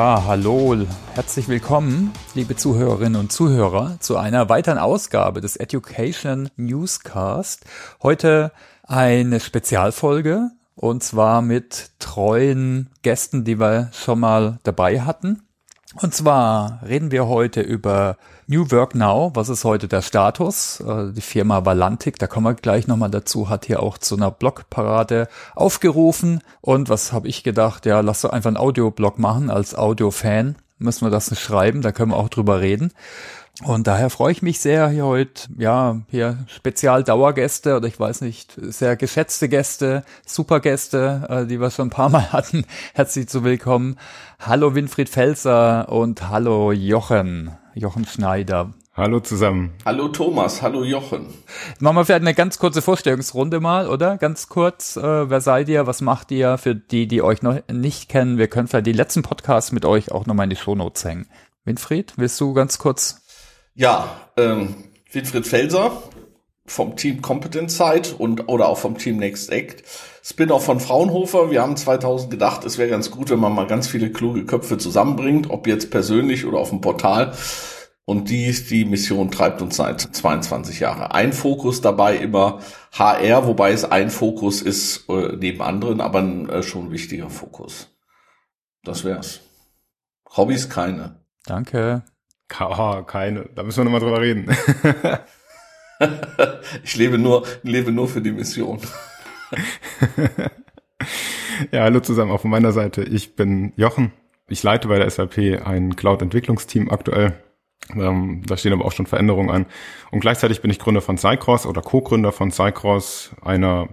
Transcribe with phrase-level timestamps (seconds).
[0.00, 0.74] Ja, hallo,
[1.12, 7.66] herzlich willkommen, liebe Zuhörerinnen und Zuhörer, zu einer weiteren Ausgabe des Education Newscast.
[8.02, 8.50] Heute
[8.82, 15.42] eine Spezialfolge und zwar mit treuen Gästen, die wir schon mal dabei hatten.
[16.00, 18.16] Und zwar reden wir heute über
[18.50, 19.30] New Work Now.
[19.34, 20.80] Was ist heute der Status?
[20.80, 24.32] Äh, die Firma Valantic, da kommen wir gleich nochmal dazu, hat hier auch zu einer
[24.32, 26.40] Blogparade aufgerufen.
[26.60, 27.86] Und was habe ich gedacht?
[27.86, 30.56] Ja, lass doch einfach einen Audioblog machen als Audio-Fan.
[30.78, 32.92] Müssen wir das nicht schreiben, da können wir auch drüber reden.
[33.62, 38.54] Und daher freue ich mich sehr, hier heute, ja, hier Spezial-Dauergäste oder ich weiß nicht,
[38.56, 42.64] sehr geschätzte Gäste, Supergäste, äh, die wir schon ein paar Mal hatten,
[42.94, 43.98] herzlich zu willkommen.
[44.38, 48.72] Hallo Winfried Felser und hallo Jochen, Jochen Schneider.
[48.94, 49.72] Hallo zusammen.
[49.84, 51.26] Hallo Thomas, hallo Jochen.
[51.80, 54.16] Machen wir vielleicht eine ganz kurze Vorstellungsrunde mal, oder?
[54.16, 58.08] Ganz kurz, äh, wer seid ihr, was macht ihr für die, die euch noch nicht
[58.08, 58.38] kennen?
[58.38, 61.26] Wir können vielleicht die letzten Podcasts mit euch auch nochmal in die Shownotes hängen.
[61.64, 63.19] Winfried, willst du ganz kurz
[63.74, 64.74] ja, ähm,
[65.12, 66.02] Winfried Felser
[66.66, 69.82] vom Team Competence Site und oder auch vom Team Next Act.
[70.22, 71.50] Spin-off von Fraunhofer.
[71.50, 74.78] Wir haben 2000 gedacht, es wäre ganz gut, wenn man mal ganz viele kluge Köpfe
[74.78, 77.32] zusammenbringt, ob jetzt persönlich oder auf dem Portal.
[78.04, 81.02] Und die, die Mission treibt uns seit 22 Jahren.
[81.02, 82.60] Ein Fokus dabei immer
[82.92, 87.88] HR, wobei es ein Fokus ist äh, neben anderen, aber ein äh, schon wichtiger Fokus.
[88.82, 89.40] Das wär's.
[90.36, 91.20] Hobbys keine.
[91.44, 92.02] Danke.
[92.58, 93.48] Oh, keine.
[93.54, 94.54] Da müssen wir nochmal drüber reden.
[96.84, 98.80] ich lebe nur, lebe nur für die Mission.
[101.72, 103.02] ja, hallo zusammen auch von meiner Seite.
[103.02, 104.12] Ich bin Jochen.
[104.48, 107.34] Ich leite bei der SAP ein Cloud-Entwicklungsteam aktuell.
[107.94, 109.66] Ähm, da stehen aber auch schon Veränderungen an.
[110.10, 113.88] Und gleichzeitig bin ich Gründer von Cycross oder Co-Gründer von Cycross, einer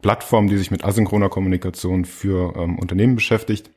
[0.00, 3.70] Plattform, die sich mit asynchroner Kommunikation für ähm, Unternehmen beschäftigt.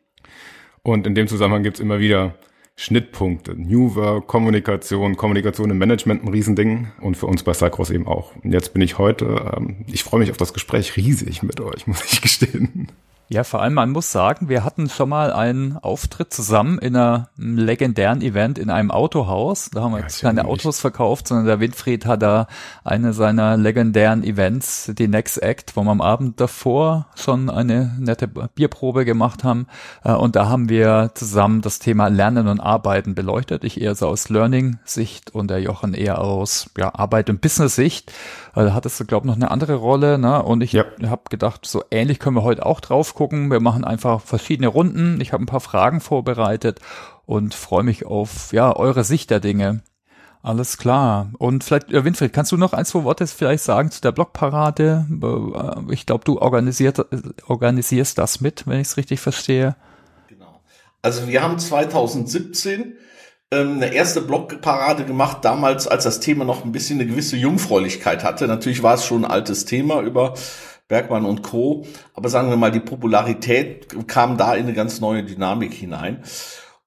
[0.81, 2.35] Und in dem Zusammenhang gibt's immer wieder
[2.77, 3.55] Schnittpunkte.
[3.55, 8.35] New Work, Kommunikation, Kommunikation im Management ein Riesending und für uns bei Cycross eben auch.
[8.43, 11.87] Und jetzt bin ich heute, ähm, ich freue mich auf das Gespräch riesig mit euch,
[11.87, 12.91] muss ich gestehen.
[13.27, 17.25] Ja, vor allem, man muss sagen, wir hatten schon mal einen Auftritt zusammen in einem
[17.37, 19.71] legendären Event in einem Autohaus.
[19.71, 22.45] Da haben wir ja, jetzt keine Autos verkauft, sondern der Winfried hat da
[22.83, 28.27] eine seiner legendären Events, die Next Act, wo wir am Abend davor schon eine nette
[28.27, 29.65] Bierprobe gemacht haben.
[30.03, 33.63] Äh, und da haben wir zusammen das Thema Lernen und Arbeiten beleuchtet.
[33.63, 38.13] Ich eher so aus Learning-Sicht und der Jochen eher aus ja, Arbeit- und Business-Sicht.
[38.53, 40.19] Da hattest du, glaube ich, noch eine andere Rolle.
[40.19, 40.43] Ne?
[40.43, 40.85] Und ich ja.
[41.07, 43.49] habe gedacht, so ähnlich können wir heute auch drauf gucken.
[43.49, 45.19] Wir machen einfach verschiedene Runden.
[45.19, 46.79] Ich habe ein paar Fragen vorbereitet
[47.25, 49.81] und freue mich auf ja eure Sicht der Dinge.
[50.45, 51.31] Alles klar.
[51.39, 55.07] Und vielleicht, äh, Winfried, kannst du noch ein, zwei Worte vielleicht sagen zu der Blogparade?
[55.09, 57.03] Äh, ich glaube, du organisiert,
[57.47, 59.75] organisierst das mit, wenn ich es richtig verstehe.
[60.27, 60.61] Genau.
[61.01, 62.93] Also wir haben 2017
[63.49, 68.23] ähm, eine erste Blogparade gemacht, damals, als das Thema noch ein bisschen eine gewisse Jungfräulichkeit
[68.23, 68.47] hatte.
[68.47, 70.35] Natürlich war es schon ein altes Thema über
[70.87, 71.85] Bergmann und Co.
[72.13, 76.23] Aber sagen wir mal, die Popularität kam da in eine ganz neue Dynamik hinein.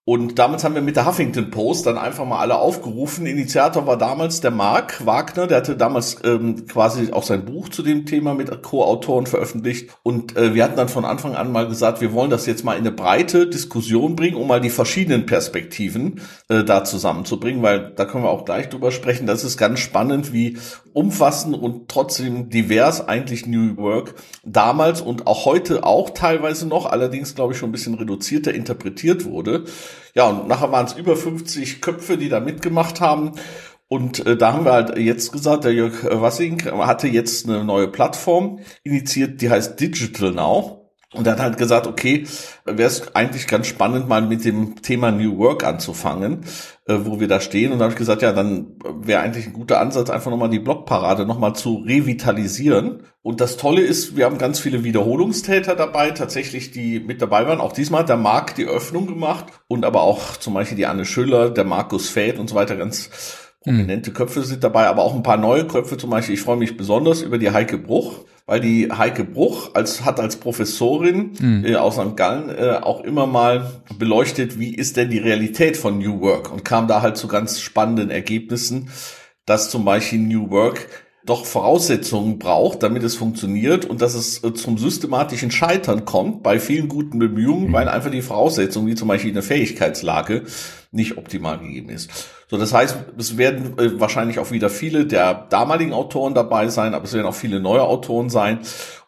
[0.08, 3.26] Und damals haben wir mit der Huffington Post dann einfach mal alle aufgerufen.
[3.26, 7.82] Initiator war damals der Mark Wagner, der hatte damals ähm, quasi auch sein Buch zu
[7.82, 9.90] dem Thema mit Co-Autoren veröffentlicht.
[10.02, 12.72] Und äh, wir hatten dann von Anfang an mal gesagt, wir wollen das jetzt mal
[12.72, 18.06] in eine breite Diskussion bringen, um mal die verschiedenen Perspektiven äh, da zusammenzubringen, weil da
[18.06, 19.26] können wir auch gleich drüber sprechen.
[19.26, 20.56] Das ist ganz spannend, wie
[20.98, 27.36] umfassend und trotzdem divers eigentlich New Work damals und auch heute auch teilweise noch, allerdings
[27.36, 29.64] glaube ich schon ein bisschen reduzierter interpretiert wurde.
[30.16, 33.34] Ja, und nachher waren es über 50 Köpfe, die da mitgemacht haben.
[33.86, 37.86] Und äh, da haben wir halt jetzt gesagt, der Jörg Wassing hatte jetzt eine neue
[37.86, 40.77] Plattform initiiert, die heißt Digital Now.
[41.14, 42.26] Und er hat halt gesagt, okay,
[42.66, 46.44] wäre es eigentlich ganz spannend, mal mit dem Thema New Work anzufangen,
[46.86, 47.72] äh, wo wir da stehen.
[47.72, 50.58] Und da habe ich gesagt, ja, dann wäre eigentlich ein guter Ansatz, einfach nochmal die
[50.58, 53.04] Blogparade nochmal zu revitalisieren.
[53.22, 57.60] Und das Tolle ist, wir haben ganz viele Wiederholungstäter dabei, tatsächlich, die mit dabei waren.
[57.60, 61.06] Auch diesmal hat der Marc die Öffnung gemacht und aber auch zum Beispiel die Anne
[61.06, 63.08] Schüller, der Markus Fäth und so weiter ganz
[63.62, 65.96] prominente Köpfe sind dabei, aber auch ein paar neue Köpfe.
[65.96, 70.06] Zum Beispiel, ich freue mich besonders über die Heike Bruch weil die Heike Bruch als,
[70.06, 71.64] hat als Professorin mhm.
[71.66, 72.16] äh, aus St.
[72.16, 76.64] Gallen äh, auch immer mal beleuchtet, wie ist denn die Realität von New Work und
[76.64, 78.88] kam da halt zu ganz spannenden Ergebnissen,
[79.44, 80.88] dass zum Beispiel New Work
[81.26, 86.58] doch Voraussetzungen braucht, damit es funktioniert und dass es äh, zum systematischen Scheitern kommt bei
[86.58, 87.72] vielen guten Bemühungen, mhm.
[87.74, 90.44] weil einfach die Voraussetzungen, wie zum Beispiel eine Fähigkeitslage,
[90.90, 92.10] nicht optimal gegeben ist.
[92.50, 96.94] So, das heißt, es werden äh, wahrscheinlich auch wieder viele der damaligen Autoren dabei sein,
[96.94, 98.60] aber es werden auch viele neue Autoren sein.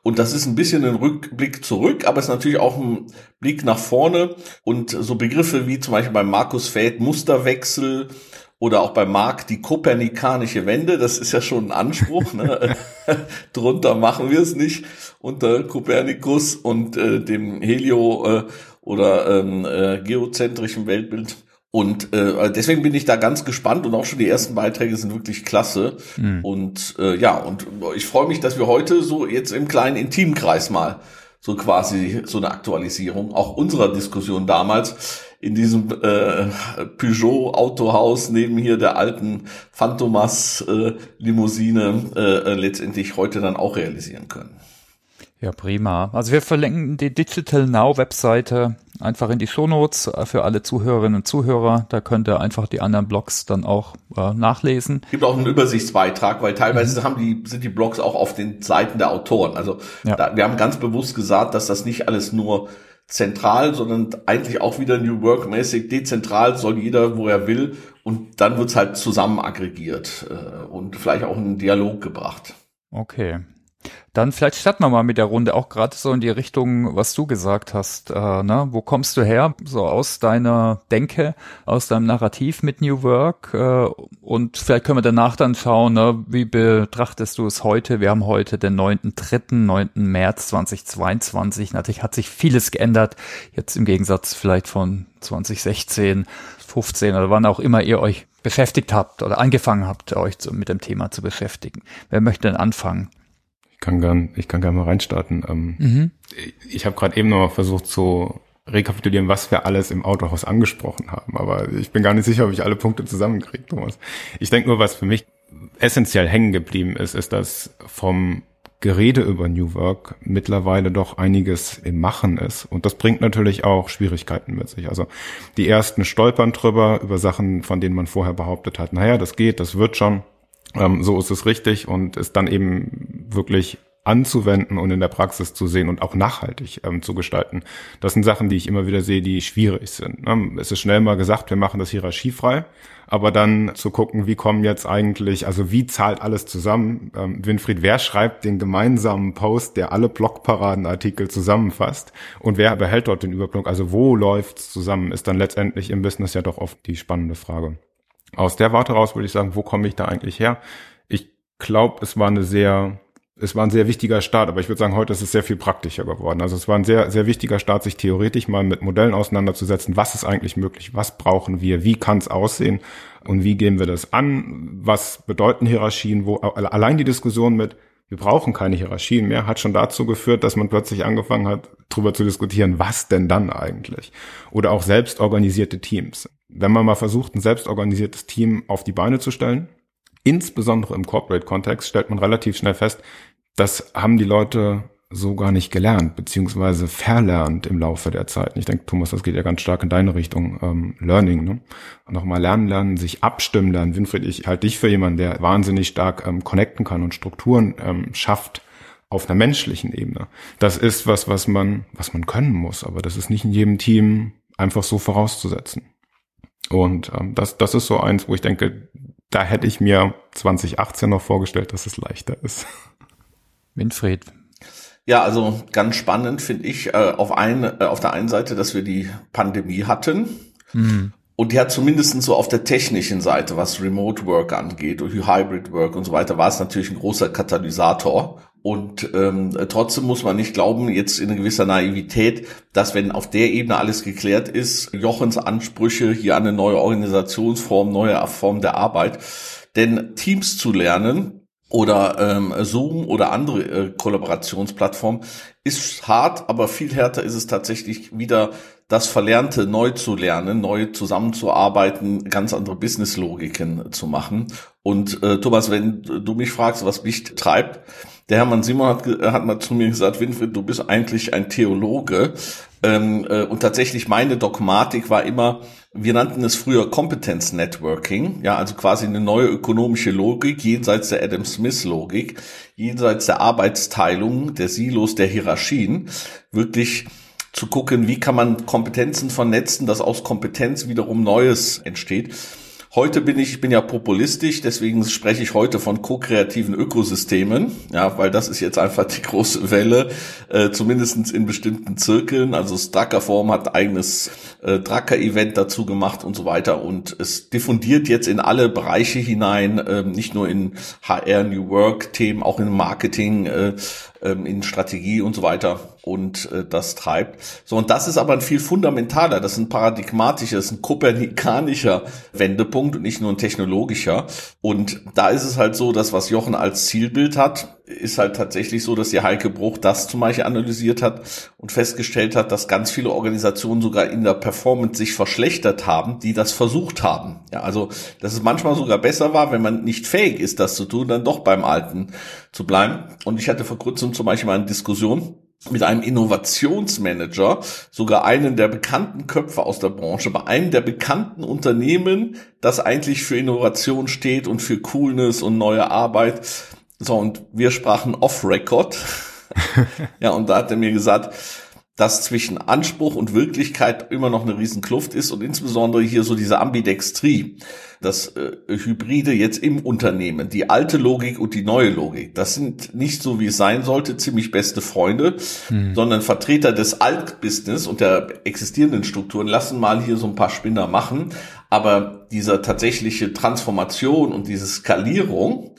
[0.02, 3.06] Und das ist ein bisschen ein Rückblick zurück, aber es ist natürlich auch ein
[3.40, 4.34] Blick nach vorne.
[4.62, 8.08] Und so Begriffe wie zum Beispiel bei Markus Fäth Musterwechsel
[8.58, 12.34] oder auch bei Marc die kopernikanische Wende, das ist ja schon ein Anspruch.
[12.34, 12.76] Ne?
[13.52, 14.84] Drunter machen wir es nicht
[15.20, 18.44] unter Kopernikus und äh, dem Helio äh,
[18.82, 21.36] oder ähm, äh, geozentrischen Weltbild.
[21.72, 25.14] Und äh, deswegen bin ich da ganz gespannt und auch schon die ersten Beiträge sind
[25.14, 25.96] wirklich klasse.
[26.16, 26.44] Mhm.
[26.44, 30.70] Und äh, ja, und ich freue mich, dass wir heute so jetzt im kleinen Intimkreis
[30.70, 31.00] mal
[31.40, 36.46] so quasi so eine Aktualisierung auch unserer Diskussion damals in diesem äh,
[36.98, 44.28] Peugeot Autohaus neben hier der alten Phantomas äh, Limousine äh, letztendlich heute dann auch realisieren
[44.28, 44.60] können.
[45.40, 46.10] Ja, prima.
[46.12, 51.16] Also wir verlinken die Digital Now Webseite einfach in die Shownotes äh, für alle Zuhörerinnen
[51.16, 51.86] und Zuhörer.
[51.88, 55.00] Da könnt ihr einfach die anderen Blogs dann auch äh, nachlesen.
[55.10, 57.04] Gibt auch einen Übersichtsbeitrag, weil teilweise mhm.
[57.04, 59.56] haben die, sind die Blogs auch auf den Seiten der Autoren.
[59.56, 60.14] Also ja.
[60.14, 62.68] da, wir haben ganz bewusst gesagt, dass das nicht alles nur
[63.06, 67.78] zentral, sondern eigentlich auch wieder New Work mäßig dezentral soll jeder, wo er will.
[68.04, 72.54] Und dann wird's halt zusammen aggregiert äh, und vielleicht auch in einen Dialog gebracht.
[72.90, 73.40] Okay.
[74.12, 77.14] Dann vielleicht starten wir mal mit der Runde auch gerade so in die Richtung, was
[77.14, 78.10] du gesagt hast.
[78.10, 78.66] Äh, ne?
[78.70, 79.54] Wo kommst du her?
[79.64, 83.54] So aus deiner Denke, aus deinem Narrativ mit New Work.
[83.54, 83.88] Äh,
[84.20, 86.24] und vielleicht können wir danach dann schauen, ne?
[86.26, 88.00] wie betrachtest du es heute?
[88.00, 89.90] Wir haben heute den 9.3., 9.
[89.94, 91.72] März 2022.
[91.72, 93.14] Natürlich hat sich vieles geändert.
[93.52, 96.26] Jetzt im Gegensatz vielleicht von 2016,
[96.66, 100.80] 15 oder wann auch immer ihr euch beschäftigt habt oder angefangen habt, euch mit dem
[100.80, 101.82] Thema zu beschäftigen.
[102.08, 103.10] Wer möchte denn anfangen?
[103.80, 105.44] Kann gern, ich kann gerne mal reinstarten.
[105.48, 106.10] Ähm, mhm.
[106.70, 111.10] Ich habe gerade eben noch mal versucht zu rekapitulieren, was wir alles im Autohaus angesprochen
[111.10, 113.98] haben, aber ich bin gar nicht sicher, ob ich alle Punkte zusammenkriege, Thomas.
[114.38, 115.26] Ich denke nur, was für mich
[115.80, 118.42] essentiell hängen geblieben ist, ist, dass vom
[118.80, 122.64] Gerede über New Work mittlerweile doch einiges im Machen ist.
[122.64, 124.88] Und das bringt natürlich auch Schwierigkeiten mit sich.
[124.88, 125.06] Also
[125.58, 129.60] die ersten stolpern drüber über Sachen, von denen man vorher behauptet hat, naja, das geht,
[129.60, 130.22] das wird schon.
[130.74, 135.52] Ähm, so ist es richtig und ist dann eben wirklich anzuwenden und in der Praxis
[135.52, 137.62] zu sehen und auch nachhaltig ähm, zu gestalten.
[138.00, 140.22] Das sind Sachen, die ich immer wieder sehe, die schwierig sind.
[140.24, 140.52] Ne?
[140.58, 142.64] Es ist schnell mal gesagt, wir machen das hierarchiefrei,
[143.06, 147.12] aber dann zu gucken, wie kommen jetzt eigentlich, also wie zahlt alles zusammen?
[147.14, 153.22] Ähm, Winfried, wer schreibt den gemeinsamen Post, der alle Blogparadenartikel zusammenfasst und wer behält dort
[153.22, 153.66] den Überblick?
[153.66, 157.76] Also wo läuft's zusammen, ist dann letztendlich im Business ja doch oft die spannende Frage
[158.36, 160.58] aus der Warte raus würde ich sagen, wo komme ich da eigentlich her?
[161.08, 163.00] Ich glaube, es war eine sehr,
[163.36, 165.56] es war ein sehr wichtiger Start, aber ich würde sagen, heute ist es sehr viel
[165.56, 166.42] praktischer geworden.
[166.42, 169.96] Also es war ein sehr, sehr wichtiger Start, sich theoretisch mal mit Modellen auseinanderzusetzen.
[169.96, 170.94] Was ist eigentlich möglich?
[170.94, 171.84] Was brauchen wir?
[171.84, 172.80] Wie kann es aussehen?
[173.26, 174.70] Und wie gehen wir das an?
[174.82, 176.26] Was bedeuten Hierarchien?
[176.26, 177.76] Wo allein die Diskussion mit
[178.10, 182.12] wir brauchen keine Hierarchien mehr, hat schon dazu geführt, dass man plötzlich angefangen hat, darüber
[182.12, 184.12] zu diskutieren, was denn dann eigentlich?
[184.50, 186.28] Oder auch selbstorganisierte Teams.
[186.52, 189.68] Wenn man mal versucht, ein selbstorganisiertes Team auf die Beine zu stellen,
[190.24, 193.02] insbesondere im Corporate-Kontext, stellt man relativ schnell fest,
[193.56, 198.56] das haben die Leute so gar nicht gelernt, beziehungsweise verlernt im Laufe der Zeit.
[198.56, 201.42] Ich denke, Thomas, das geht ja ganz stark in deine Richtung, ähm, Learning.
[201.42, 201.60] Ne?
[202.08, 203.96] Nochmal lernen, lernen, sich abstimmen lernen.
[203.96, 208.14] Winfried, ich halte dich für jemanden, der wahnsinnig stark ähm, connecten kann und Strukturen ähm,
[208.14, 208.62] schafft
[209.08, 210.28] auf einer menschlichen Ebene.
[210.60, 213.78] Das ist was, was man, was man können muss, aber das ist nicht in jedem
[213.78, 215.82] Team einfach so vorauszusetzen.
[216.70, 218.88] Und ähm, das, das ist so eins, wo ich denke,
[219.30, 222.66] da hätte ich mir 2018 noch vorgestellt, dass es leichter ist.
[223.74, 224.26] Winfried,
[225.06, 228.74] ja, also ganz spannend finde ich äh, auf, ein, äh, auf der einen Seite, dass
[228.74, 230.28] wir die Pandemie hatten.
[230.72, 231.12] Mhm.
[231.36, 235.72] Und die hat zumindest so auf der technischen Seite, was Remote Work angeht und Hybrid
[235.72, 238.40] Work und so weiter, war es natürlich ein großer Katalysator.
[238.62, 243.50] Und ähm, trotzdem muss man nicht glauben, jetzt in gewisser Naivität, dass wenn auf der
[243.50, 249.18] Ebene alles geklärt ist, Jochens Ansprüche hier an eine neue Organisationsform, neue Form der Arbeit,
[249.76, 251.40] denn Teams zu lernen,
[251.70, 255.22] oder ähm, Zoom oder andere äh, Kollaborationsplattformen
[255.64, 258.50] ist hart, aber viel härter ist es tatsächlich wieder
[258.90, 264.48] das Verlernte neu zu lernen, neu zusammenzuarbeiten, ganz andere Businesslogiken zu machen.
[264.82, 267.80] Und äh, Thomas, wenn du mich fragst, was mich treibt,
[268.28, 272.34] der Hermann Simon hat, hat mal zu mir gesagt, Winfried, du bist eigentlich ein Theologe.
[272.82, 275.60] Ähm, äh, und tatsächlich meine Dogmatik war immer,
[275.92, 281.22] wir nannten es früher Competence Networking, ja, also quasi eine neue ökonomische Logik, jenseits der
[281.22, 282.40] Adam Smith Logik,
[282.74, 286.08] jenseits der Arbeitsteilung, der Silos, der Hierarchien,
[286.50, 287.06] wirklich
[287.52, 292.34] zu gucken, wie kann man Kompetenzen vernetzen, dass aus Kompetenz wiederum Neues entsteht.
[292.92, 298.18] Heute bin ich, ich bin ja populistisch, deswegen spreche ich heute von ko-kreativen Ökosystemen, ja,
[298.18, 300.10] weil das ist jetzt einfach die große Welle,
[300.48, 302.52] äh, zumindest in bestimmten Zirkeln.
[302.52, 304.32] Also Strucker Form hat eigenes
[304.62, 309.78] äh, Drucker-Event dazu gemacht und so weiter und es diffundiert jetzt in alle Bereiche hinein,
[309.78, 313.74] äh, nicht nur in HR, New Work-Themen, auch in Marketing, äh,
[314.20, 317.40] ähm, in Strategie und so weiter und äh, das treibt.
[317.64, 320.82] So, und das ist aber ein viel fundamentaler, das ist ein paradigmatischer, das ist ein
[320.82, 324.26] kopernikanischer Wendepunkt und nicht nur ein technologischer.
[324.60, 328.84] Und da ist es halt so, dass was Jochen als Zielbild hat, ist halt tatsächlich
[328.84, 331.22] so, dass die Heike Bruch das zum Beispiel analysiert hat
[331.56, 336.32] und festgestellt hat, dass ganz viele Organisationen sogar in der Performance sich verschlechtert haben, die
[336.32, 337.40] das versucht haben.
[337.52, 337.88] Ja, also,
[338.20, 341.24] dass es manchmal sogar besser war, wenn man nicht fähig ist, das zu tun, dann
[341.24, 342.08] doch beim Alten
[342.52, 343.04] zu bleiben.
[343.24, 345.34] Und ich hatte vor kurzem zum Beispiel mal eine Diskussion
[345.68, 351.44] mit einem Innovationsmanager, sogar einen der bekannten Köpfe aus der Branche, bei einem der bekannten
[351.44, 356.46] Unternehmen, das eigentlich für Innovation steht und für Coolness und neue Arbeit.
[356.98, 358.96] So, und wir sprachen off-Record.
[360.20, 361.34] ja, und da hat er mir gesagt,
[361.96, 366.34] dass zwischen Anspruch und Wirklichkeit immer noch eine riesen Kluft ist und insbesondere hier so
[366.34, 367.58] diese Ambidextrie,
[368.00, 372.94] das äh, Hybride jetzt im Unternehmen, die alte Logik und die neue Logik, das sind
[372.94, 375.36] nicht so wie es sein sollte, ziemlich beste Freunde,
[375.68, 375.94] hm.
[375.94, 380.86] sondern Vertreter des Altbusiness und der existierenden Strukturen lassen mal hier so ein paar Spinner
[380.86, 381.34] machen,
[381.68, 385.74] aber dieser tatsächliche Transformation und diese Skalierung,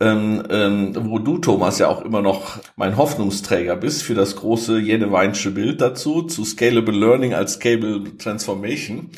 [0.00, 4.78] ähm, ähm, wo du, Thomas, ja auch immer noch mein Hoffnungsträger bist für das große
[4.78, 9.10] Jeneweinsche Bild dazu, zu Scalable Learning als Scalable Transformation.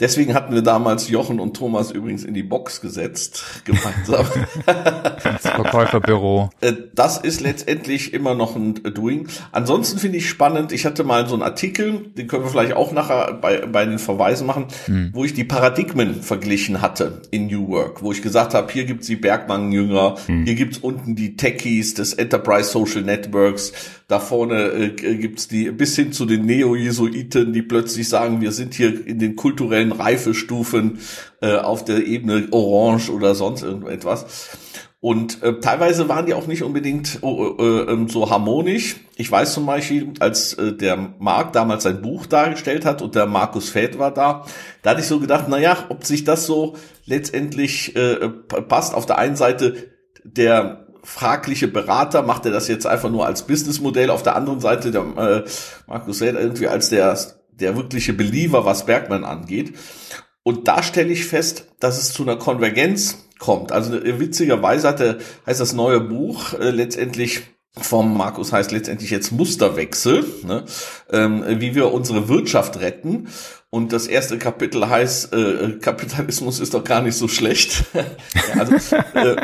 [0.00, 4.26] Deswegen hatten wir damals Jochen und Thomas übrigens in die Box gesetzt, gemeinsam.
[4.66, 6.50] das Verkäuferbüro.
[6.60, 9.28] Äh, das ist letztendlich immer noch ein Doing.
[9.52, 12.90] Ansonsten finde ich spannend, ich hatte mal so einen Artikel, den können wir vielleicht auch
[12.90, 15.10] nachher bei, bei den Verweisen machen, hm.
[15.12, 19.06] wo ich die Paradigmen verglichen hatte in New Work, wo ich gesagt habe, hier gibt's
[19.06, 20.44] die Bergmann-Jünger, hm.
[20.44, 23.72] hier gibt's unten die Techies des Enterprise Social Networks,
[24.08, 28.74] da vorne äh, gibt's die, bis hin zu den Neo-Jesuiten, die plötzlich sagen, wir sind
[28.74, 30.98] hier in den kulturellen Reifestufen
[31.40, 34.56] äh, auf der Ebene Orange oder sonst irgendetwas.
[35.04, 38.96] Und äh, teilweise waren die auch nicht unbedingt äh, äh, so harmonisch.
[39.16, 43.26] Ich weiß zum Beispiel, als äh, der Marc damals sein Buch dargestellt hat und der
[43.26, 44.46] Markus Fett war da,
[44.80, 48.94] da hatte ich so gedacht, na ja, ob sich das so letztendlich äh, passt.
[48.94, 49.92] Auf der einen Seite
[50.24, 54.08] der fragliche Berater, macht er das jetzt einfach nur als Businessmodell.
[54.08, 55.44] Auf der anderen Seite der äh,
[55.86, 57.14] Markus Red irgendwie als der,
[57.60, 59.74] der wirkliche Believer, was Bergmann angeht.
[60.42, 63.72] Und da stelle ich fest, dass es zu einer Konvergenz kommt.
[63.72, 67.42] Also äh, witzigerweise hat er, heißt das neue Buch äh, letztendlich
[67.76, 70.64] vom Markus heißt letztendlich jetzt Musterwechsel, ne?
[71.10, 73.28] ähm, wie wir unsere Wirtschaft retten.
[73.68, 77.84] Und das erste Kapitel heißt, äh, Kapitalismus ist doch gar nicht so schlecht.
[78.58, 79.36] also, äh,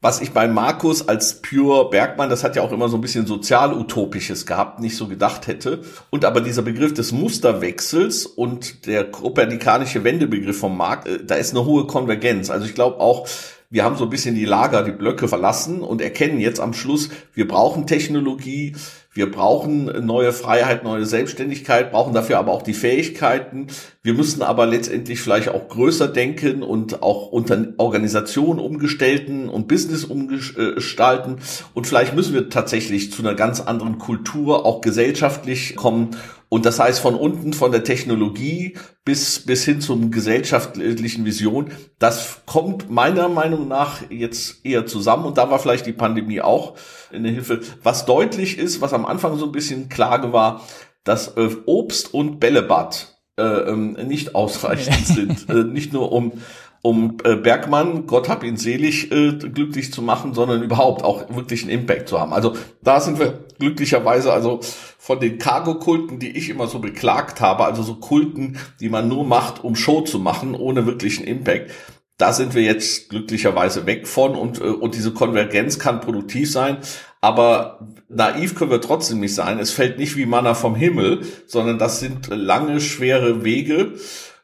[0.00, 3.26] was ich bei Markus als Pure Bergmann, das hat ja auch immer so ein bisschen
[3.26, 5.82] sozial-utopisches gehabt, nicht so gedacht hätte.
[6.10, 11.50] Und aber dieser Begriff des Musterwechsels und der kopernikanische Wendebegriff vom Markt, äh, da ist
[11.50, 12.48] eine hohe Konvergenz.
[12.48, 13.26] Also ich glaube auch,
[13.70, 17.10] wir haben so ein bisschen die Lager, die Blöcke verlassen und erkennen jetzt am Schluss,
[17.34, 18.76] wir brauchen Technologie,
[19.18, 23.66] wir brauchen neue Freiheit, neue Selbstständigkeit, brauchen dafür aber auch die Fähigkeiten.
[24.00, 30.04] Wir müssen aber letztendlich vielleicht auch größer denken und auch unter Organisationen umgestalten und Business
[30.04, 31.38] umgestalten.
[31.74, 36.10] Und vielleicht müssen wir tatsächlich zu einer ganz anderen Kultur, auch gesellschaftlich kommen
[36.48, 38.74] und das heißt von unten, von der Technologie
[39.04, 45.26] bis, bis hin zum gesellschaftlichen Vision, das kommt meiner Meinung nach jetzt eher zusammen.
[45.26, 46.74] Und da war vielleicht die Pandemie auch
[47.12, 47.60] eine Hilfe.
[47.82, 50.62] Was deutlich ist, was am Anfang so ein bisschen Klage war,
[51.04, 55.48] dass äh, Obst und Bällebad äh, ähm, nicht ausreichend sind.
[55.50, 56.32] Äh, nicht nur um
[56.82, 61.62] um äh, Bergmann, Gott hab ihn selig, äh, glücklich zu machen, sondern überhaupt auch wirklich
[61.62, 62.32] einen Impact zu haben.
[62.32, 64.60] Also da sind wir glücklicherweise also
[64.98, 69.24] von den Cargo-Kulten, die ich immer so beklagt habe, also so Kulten, die man nur
[69.24, 71.70] macht, um Show zu machen, ohne wirklichen Impact.
[72.16, 76.78] Da sind wir jetzt glücklicherweise weg von und, äh, und diese Konvergenz kann produktiv sein,
[77.20, 79.58] aber naiv können wir trotzdem nicht sein.
[79.58, 83.94] Es fällt nicht wie Manna vom Himmel, sondern das sind lange, schwere Wege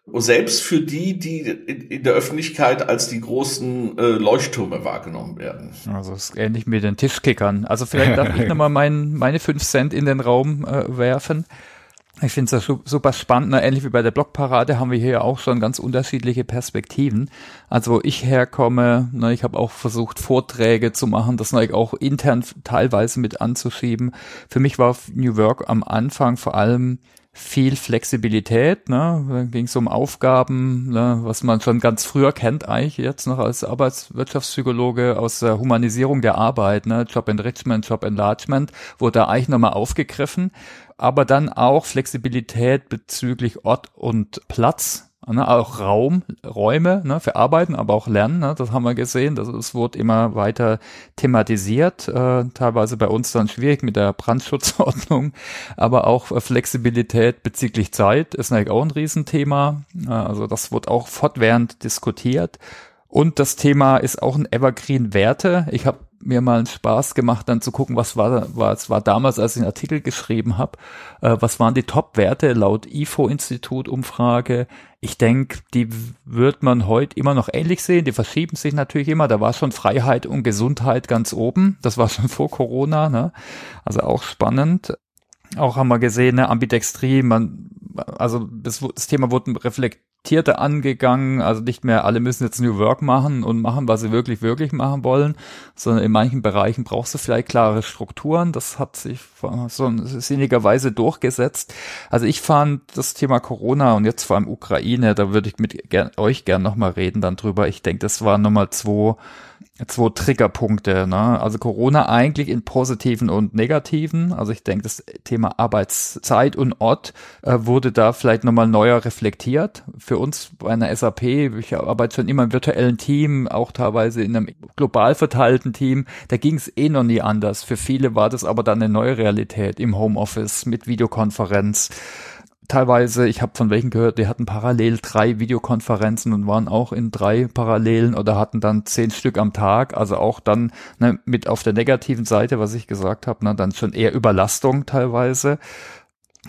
[0.06, 5.70] und selbst für die, die in der Öffentlichkeit als die großen äh, Leuchttürme wahrgenommen werden.
[5.92, 7.64] Also es ist ähnlich mit den Tischkickern.
[7.64, 11.46] Also vielleicht darf ich nochmal mein, meine fünf Cent in den Raum äh, werfen.
[12.22, 13.50] Ich finde es super spannend.
[13.50, 17.30] Na, ähnlich wie bei der Blogparade haben wir hier auch schon ganz unterschiedliche Perspektiven.
[17.68, 21.94] Also wo ich herkomme, na, ich habe auch versucht, Vorträge zu machen, das na, auch
[21.94, 24.12] intern teilweise mit anzuschieben.
[24.48, 26.98] Für mich war New Work am Anfang vor allem
[27.36, 29.26] viel Flexibilität, ne?
[29.28, 31.18] Da ging es um Aufgaben, ne?
[31.22, 36.36] was man schon ganz früher kennt, eigentlich jetzt noch als Arbeitswirtschaftspsychologe aus der Humanisierung der
[36.36, 37.04] Arbeit, ne?
[37.10, 40.52] Job Enrichment, Job Enlargement, wurde da eigentlich nochmal aufgegriffen.
[40.96, 47.74] Aber dann auch Flexibilität bezüglich Ort und Platz, Ne, auch Raum, Räume ne, für Arbeiten,
[47.74, 49.36] aber auch Lernen, ne, das haben wir gesehen.
[49.36, 50.78] Das, das wurde immer weiter
[51.16, 55.32] thematisiert, äh, teilweise bei uns dann schwierig mit der Brandschutzordnung,
[55.76, 59.82] aber auch äh, Flexibilität bezüglich Zeit ist natürlich auch ein Riesenthema.
[60.06, 62.58] Äh, also das wird auch fortwährend diskutiert.
[63.08, 65.68] Und das Thema ist auch ein Evergreen Werte.
[65.70, 69.38] Ich habe mir mal einen Spaß gemacht, dann zu gucken, was war, was war damals,
[69.38, 70.78] als ich einen Artikel geschrieben habe,
[71.20, 74.66] äh, was waren die Top-Werte laut IFO-Institut-Umfrage.
[75.00, 75.88] Ich denke, die
[76.24, 78.04] wird man heute immer noch ähnlich sehen.
[78.04, 79.28] Die verschieben sich natürlich immer.
[79.28, 81.78] Da war schon Freiheit und Gesundheit ganz oben.
[81.82, 83.08] Das war schon vor Corona.
[83.08, 83.32] Ne?
[83.84, 84.96] Also auch spannend.
[85.56, 87.70] Auch haben wir gesehen, ne, Ambidextrie, man,
[88.18, 91.42] also das, das Thema wurde reflekt, reflektierter angegangen.
[91.42, 94.72] Also nicht mehr alle müssen jetzt New Work machen und machen, was sie wirklich, wirklich
[94.72, 95.36] machen wollen,
[95.74, 98.52] sondern in manchen Bereichen brauchst du vielleicht klare Strukturen.
[98.52, 99.20] Das hat sich
[99.68, 101.74] so sinnigerweise durchgesetzt.
[102.08, 105.90] Also ich fand das Thema Corona und jetzt vor allem Ukraine, da würde ich mit
[105.90, 107.68] gern, euch gern nochmal reden dann drüber.
[107.68, 109.16] Ich denke, das waren nochmal zwei
[109.86, 111.06] zwei Triggerpunkte.
[111.06, 111.40] Ne?
[111.40, 114.32] Also Corona eigentlich in positiven und negativen.
[114.32, 119.82] Also ich denke, das Thema Arbeitszeit und Ort äh, wurde da vielleicht nochmal neuer reflektiert.
[119.98, 124.36] Für uns bei einer SAP, ich arbeite schon immer im virtuellen Team, auch teilweise in
[124.36, 126.06] einem global verteilten Team.
[126.28, 127.64] Da ging es eh noch nie anders.
[127.64, 131.90] Für viele war das aber dann eine neue Realität im Homeoffice mit Videokonferenz
[132.68, 137.10] teilweise, ich habe von welchen gehört, die hatten parallel drei Videokonferenzen und waren auch in
[137.10, 141.62] drei Parallelen oder hatten dann zehn Stück am Tag, also auch dann ne, mit auf
[141.62, 145.58] der negativen Seite, was ich gesagt habe, ne, dann schon eher Überlastung teilweise.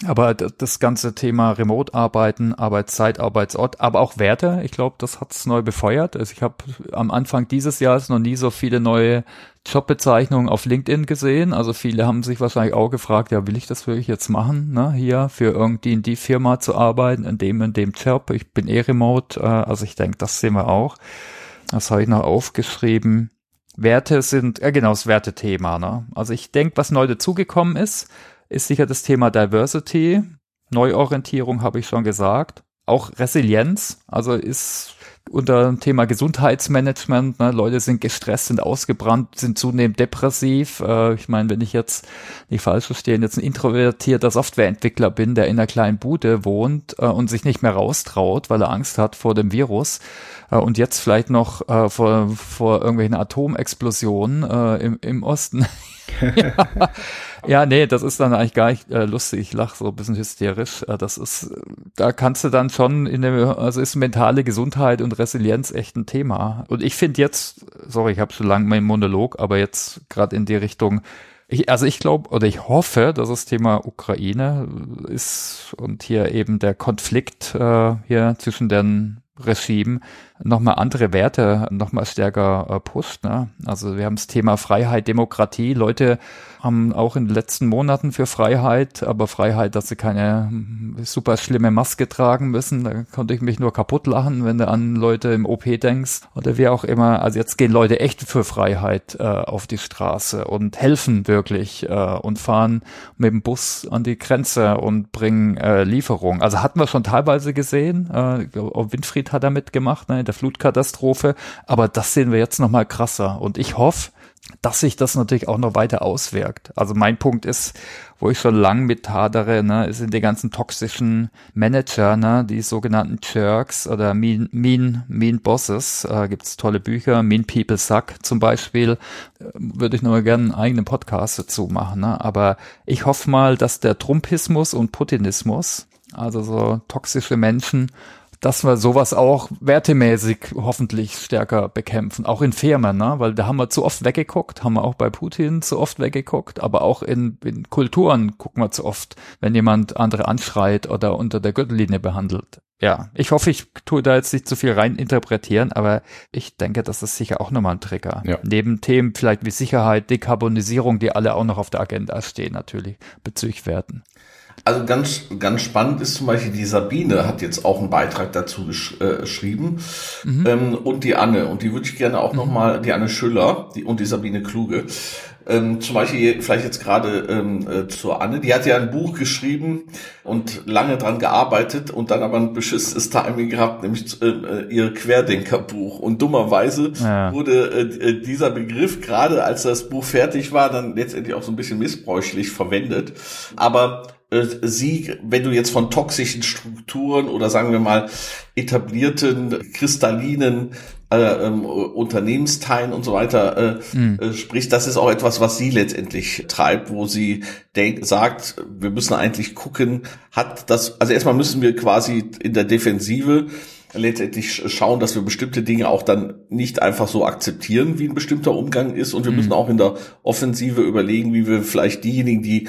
[0.05, 5.61] Aber das ganze Thema Remote-Arbeiten, Arbeitszeit, Arbeitsort, aber auch Werte, ich glaube, das hat's neu
[5.61, 6.17] befeuert.
[6.17, 6.55] Also ich habe
[6.91, 9.23] am Anfang dieses Jahres noch nie so viele neue
[9.65, 11.53] Jobbezeichnungen auf LinkedIn gesehen.
[11.53, 14.91] Also viele haben sich wahrscheinlich auch gefragt, ja, will ich das wirklich jetzt machen, ne?
[14.91, 18.29] hier für irgendwie in die Firma zu arbeiten, in dem, in dem Job.
[18.31, 20.97] Ich bin eh remote, äh, also ich denke, das sehen wir auch.
[21.71, 23.31] Das habe ich noch aufgeschrieben.
[23.77, 25.79] Werte sind, ja genau, das Wertethema.
[25.79, 26.05] Ne?
[26.15, 28.09] Also ich denke, was neu dazugekommen ist,
[28.49, 30.23] ist sicher das Thema Diversity.
[30.71, 32.63] Neuorientierung habe ich schon gesagt.
[32.85, 34.95] Auch Resilienz, also ist
[35.31, 37.39] unter dem Thema Gesundheitsmanagement.
[37.39, 37.51] Ne?
[37.51, 40.81] Leute sind gestresst, sind ausgebrannt, sind zunehmend depressiv.
[40.81, 42.07] Äh, ich meine, wenn ich jetzt
[42.49, 47.05] nicht falsch verstehe, jetzt ein introvertierter Softwareentwickler bin, der in einer kleinen Bude wohnt äh,
[47.05, 49.99] und sich nicht mehr raustraut, weil er Angst hat vor dem Virus
[50.51, 55.65] äh, und jetzt vielleicht noch äh, vor, vor irgendwelchen Atomexplosionen äh, im, im Osten.
[56.35, 56.89] ja.
[57.47, 59.39] Ja, nee, das ist dann eigentlich gar nicht äh, lustig.
[59.39, 60.83] Ich lache so ein bisschen hysterisch.
[60.83, 61.51] Äh, das ist,
[61.95, 66.05] da kannst du dann schon in dem, also ist mentale Gesundheit und Resilienz echt ein
[66.05, 66.65] Thema.
[66.67, 70.45] Und ich finde jetzt, sorry, ich habe schon lange meinen Monolog, aber jetzt gerade in
[70.45, 71.01] die Richtung,
[71.47, 74.67] ich, also ich glaube oder ich hoffe, dass das Thema Ukraine
[75.07, 79.99] ist und hier eben der Konflikt äh, hier zwischen den Regime
[80.43, 83.23] nochmal andere Werte nochmal stärker äh, pusht.
[83.23, 83.49] Ne?
[83.65, 85.73] Also wir haben das Thema Freiheit, Demokratie.
[85.73, 86.19] Leute
[86.61, 91.37] haben auch in den letzten Monaten für Freiheit, aber Freiheit, dass sie keine hm, super
[91.37, 92.83] schlimme Maske tragen müssen.
[92.83, 96.57] Da konnte ich mich nur kaputt lachen, wenn du an Leute im OP denkst oder
[96.57, 97.21] wie auch immer.
[97.21, 101.93] Also jetzt gehen Leute echt für Freiheit äh, auf die Straße und helfen wirklich äh,
[101.93, 102.81] und fahren
[103.17, 106.41] mit dem Bus an die Grenze und bringen äh, Lieferungen.
[106.41, 108.09] Also hatten wir schon teilweise gesehen.
[108.11, 110.09] Äh, Winfried hat da mitgemacht.
[110.09, 110.24] Ne?
[110.25, 111.35] Der Flutkatastrophe.
[111.65, 113.41] Aber das sehen wir jetzt nochmal krasser.
[113.41, 114.11] Und ich hoffe,
[114.61, 116.71] dass sich das natürlich auch noch weiter auswirkt.
[116.75, 117.73] Also mein Punkt ist,
[118.19, 123.19] wo ich schon lang mit hadere, ne, sind die ganzen toxischen Manager, ne, die sogenannten
[123.21, 126.05] Jerks oder Mean, Mean, Mean Bosses.
[126.05, 128.97] Äh, gibt's tolle Bücher, Mean People Suck zum Beispiel.
[129.39, 132.01] Äh, würde ich nur gerne einen eigenen Podcast dazu machen.
[132.01, 132.23] Ne?
[132.23, 137.91] Aber ich hoffe mal, dass der Trumpismus und Putinismus, also so toxische Menschen,
[138.39, 143.15] dass wir sowas auch wertemäßig hoffentlich stärker bekämpfen, auch in Firmen, ne?
[143.17, 146.61] weil da haben wir zu oft weggeguckt, haben wir auch bei Putin zu oft weggeguckt,
[146.61, 151.39] aber auch in, in Kulturen gucken wir zu oft, wenn jemand andere anschreit oder unter
[151.39, 152.61] der Gürtellinie behandelt.
[152.81, 156.83] Ja, ich hoffe, ich tue da jetzt nicht zu viel rein interpretieren, aber ich denke,
[156.83, 158.21] das ist sicher auch nochmal ein Trigger.
[158.25, 158.39] Ja.
[158.43, 162.97] Neben Themen vielleicht wie Sicherheit, Dekarbonisierung, die alle auch noch auf der Agenda stehen, natürlich
[163.23, 164.03] bezüglich Werten.
[164.67, 168.65] Also ganz, ganz spannend ist zum Beispiel die Sabine hat jetzt auch einen Beitrag dazu
[168.65, 169.77] gesch äh, geschrieben
[170.23, 170.43] mhm.
[170.47, 172.37] ähm, und die Anne und die würde ich gerne auch mhm.
[172.37, 174.85] noch mal die Anne Schüller die, und die Sabine Kluge
[175.47, 179.13] Ähm, zum Beispiel vielleicht jetzt gerade ähm, äh, zur Anne, die hat ja ein Buch
[179.13, 179.83] geschrieben
[180.23, 185.99] und lange dran gearbeitet und dann aber ein beschissenes Timing gehabt, nämlich äh, ihr Querdenkerbuch.
[185.99, 187.31] Und dummerweise ja.
[187.31, 191.51] wurde äh, äh, dieser Begriff gerade als das Buch fertig war, dann letztendlich auch so
[191.51, 193.13] ein bisschen missbräuchlich verwendet.
[193.55, 194.07] Aber
[194.43, 198.09] sie, wenn du jetzt von toxischen Strukturen oder sagen wir mal
[198.55, 200.71] etablierten kristallinen
[201.11, 204.19] äh, ähm, Unternehmensteilen und so weiter äh, mhm.
[204.19, 207.43] äh, spricht, das ist auch etwas, was sie letztendlich treibt, wo sie
[207.75, 212.63] denkt, sagt, wir müssen eigentlich gucken, hat das, also erstmal müssen wir quasi in der
[212.63, 213.47] Defensive
[213.93, 218.51] letztendlich schauen, dass wir bestimmte Dinge auch dann nicht einfach so akzeptieren, wie ein bestimmter
[218.51, 219.13] Umgang ist.
[219.13, 219.37] Und wir mhm.
[219.37, 222.67] müssen auch in der Offensive überlegen, wie wir vielleicht diejenigen, die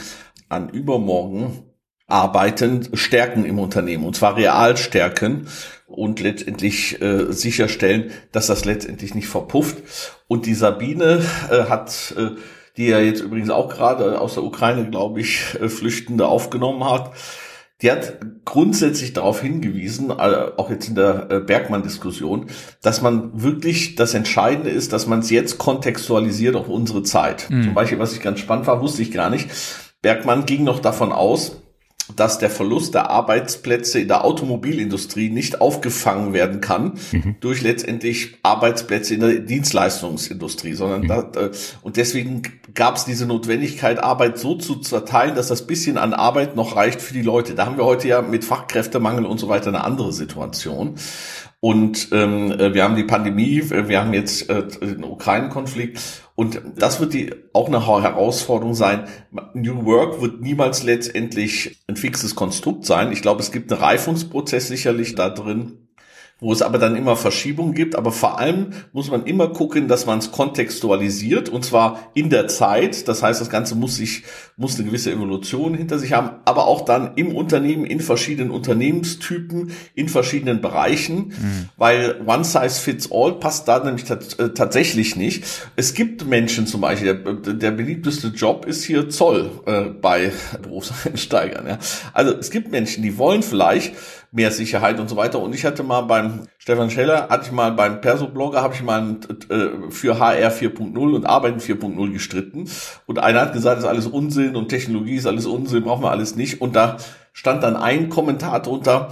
[0.49, 1.63] an übermorgen
[2.07, 5.49] arbeiten, stärken im Unternehmen und zwar real stärken
[5.87, 9.79] und letztendlich äh, sicherstellen, dass das letztendlich nicht verpufft.
[10.29, 12.37] Und die Sabine äh, hat, äh,
[12.77, 17.13] die ja jetzt übrigens auch gerade aus der Ukraine, glaube ich, äh, Flüchtende aufgenommen hat,
[17.83, 22.47] die hat grundsätzlich darauf hingewiesen, äh, auch jetzt in der äh, Bergmann-Diskussion,
[22.83, 27.51] dass man wirklich das Entscheidende ist, dass man es jetzt kontextualisiert auf unsere Zeit.
[27.51, 27.65] Mhm.
[27.65, 29.51] Zum Beispiel, was ich ganz spannend war, wusste ich gar nicht.
[30.03, 31.57] Bergmann ging noch davon aus,
[32.15, 37.37] dass der Verlust der Arbeitsplätze in der Automobilindustrie nicht aufgefangen werden kann mhm.
[37.41, 41.09] durch letztendlich Arbeitsplätze in der Dienstleistungsindustrie, sondern mhm.
[41.09, 41.51] da, äh,
[41.83, 42.43] und deswegen
[42.75, 47.03] gab es diese Notwendigkeit, Arbeit so zu zerteilen, dass das bisschen an Arbeit noch reicht
[47.03, 47.55] für die Leute.
[47.55, 50.95] Da haben wir heute ja mit Fachkräftemangel und so weiter eine andere Situation.
[51.59, 57.01] Und ähm, äh, wir haben die Pandemie, wir haben jetzt äh, den Ukraine-Konflikt und das
[57.01, 59.09] wird die auch eine Herausforderung sein.
[59.55, 63.11] New Work wird niemals letztendlich ein fixes Konstrukt sein.
[63.11, 65.86] Ich glaube, es gibt einen Reifungsprozess sicherlich da drin
[66.39, 67.97] wo es aber dann immer Verschiebungen gibt.
[67.97, 72.47] Aber vor allem muss man immer gucken, dass man es kontextualisiert und zwar in der
[72.49, 73.09] Zeit.
[73.09, 74.25] Das heißt, das Ganze muss sich,
[74.57, 79.73] muss eine gewisse Evolution hinter sich haben, aber auch dann im Unternehmen, in verschiedenen Unternehmenstypen,
[79.95, 81.69] in verschiedenen Bereichen, mhm.
[81.79, 85.45] weil One Size Fits All passt da nämlich äh, tatsächlich nicht.
[85.77, 91.67] Es gibt Menschen zum Beispiel, der, der beliebteste Job ist hier Zoll äh, bei Berufseinsteigern.
[91.67, 91.79] Ja.
[92.13, 93.95] Also es gibt Menschen, die wollen vielleicht
[94.33, 95.41] mehr Sicherheit und so weiter.
[95.41, 99.17] Und ich hatte mal beim Stefan Scheller, hatte ich mal beim Perso-Blogger, habe ich mal
[99.49, 102.69] äh, für HR 4.0 und Arbeiten 4.0 gestritten.
[103.07, 106.11] Und einer hat gesagt, das ist alles Unsinn und Technologie ist alles Unsinn, brauchen wir
[106.11, 106.61] alles nicht.
[106.61, 106.97] Und da
[107.33, 109.11] stand dann ein Kommentar drunter,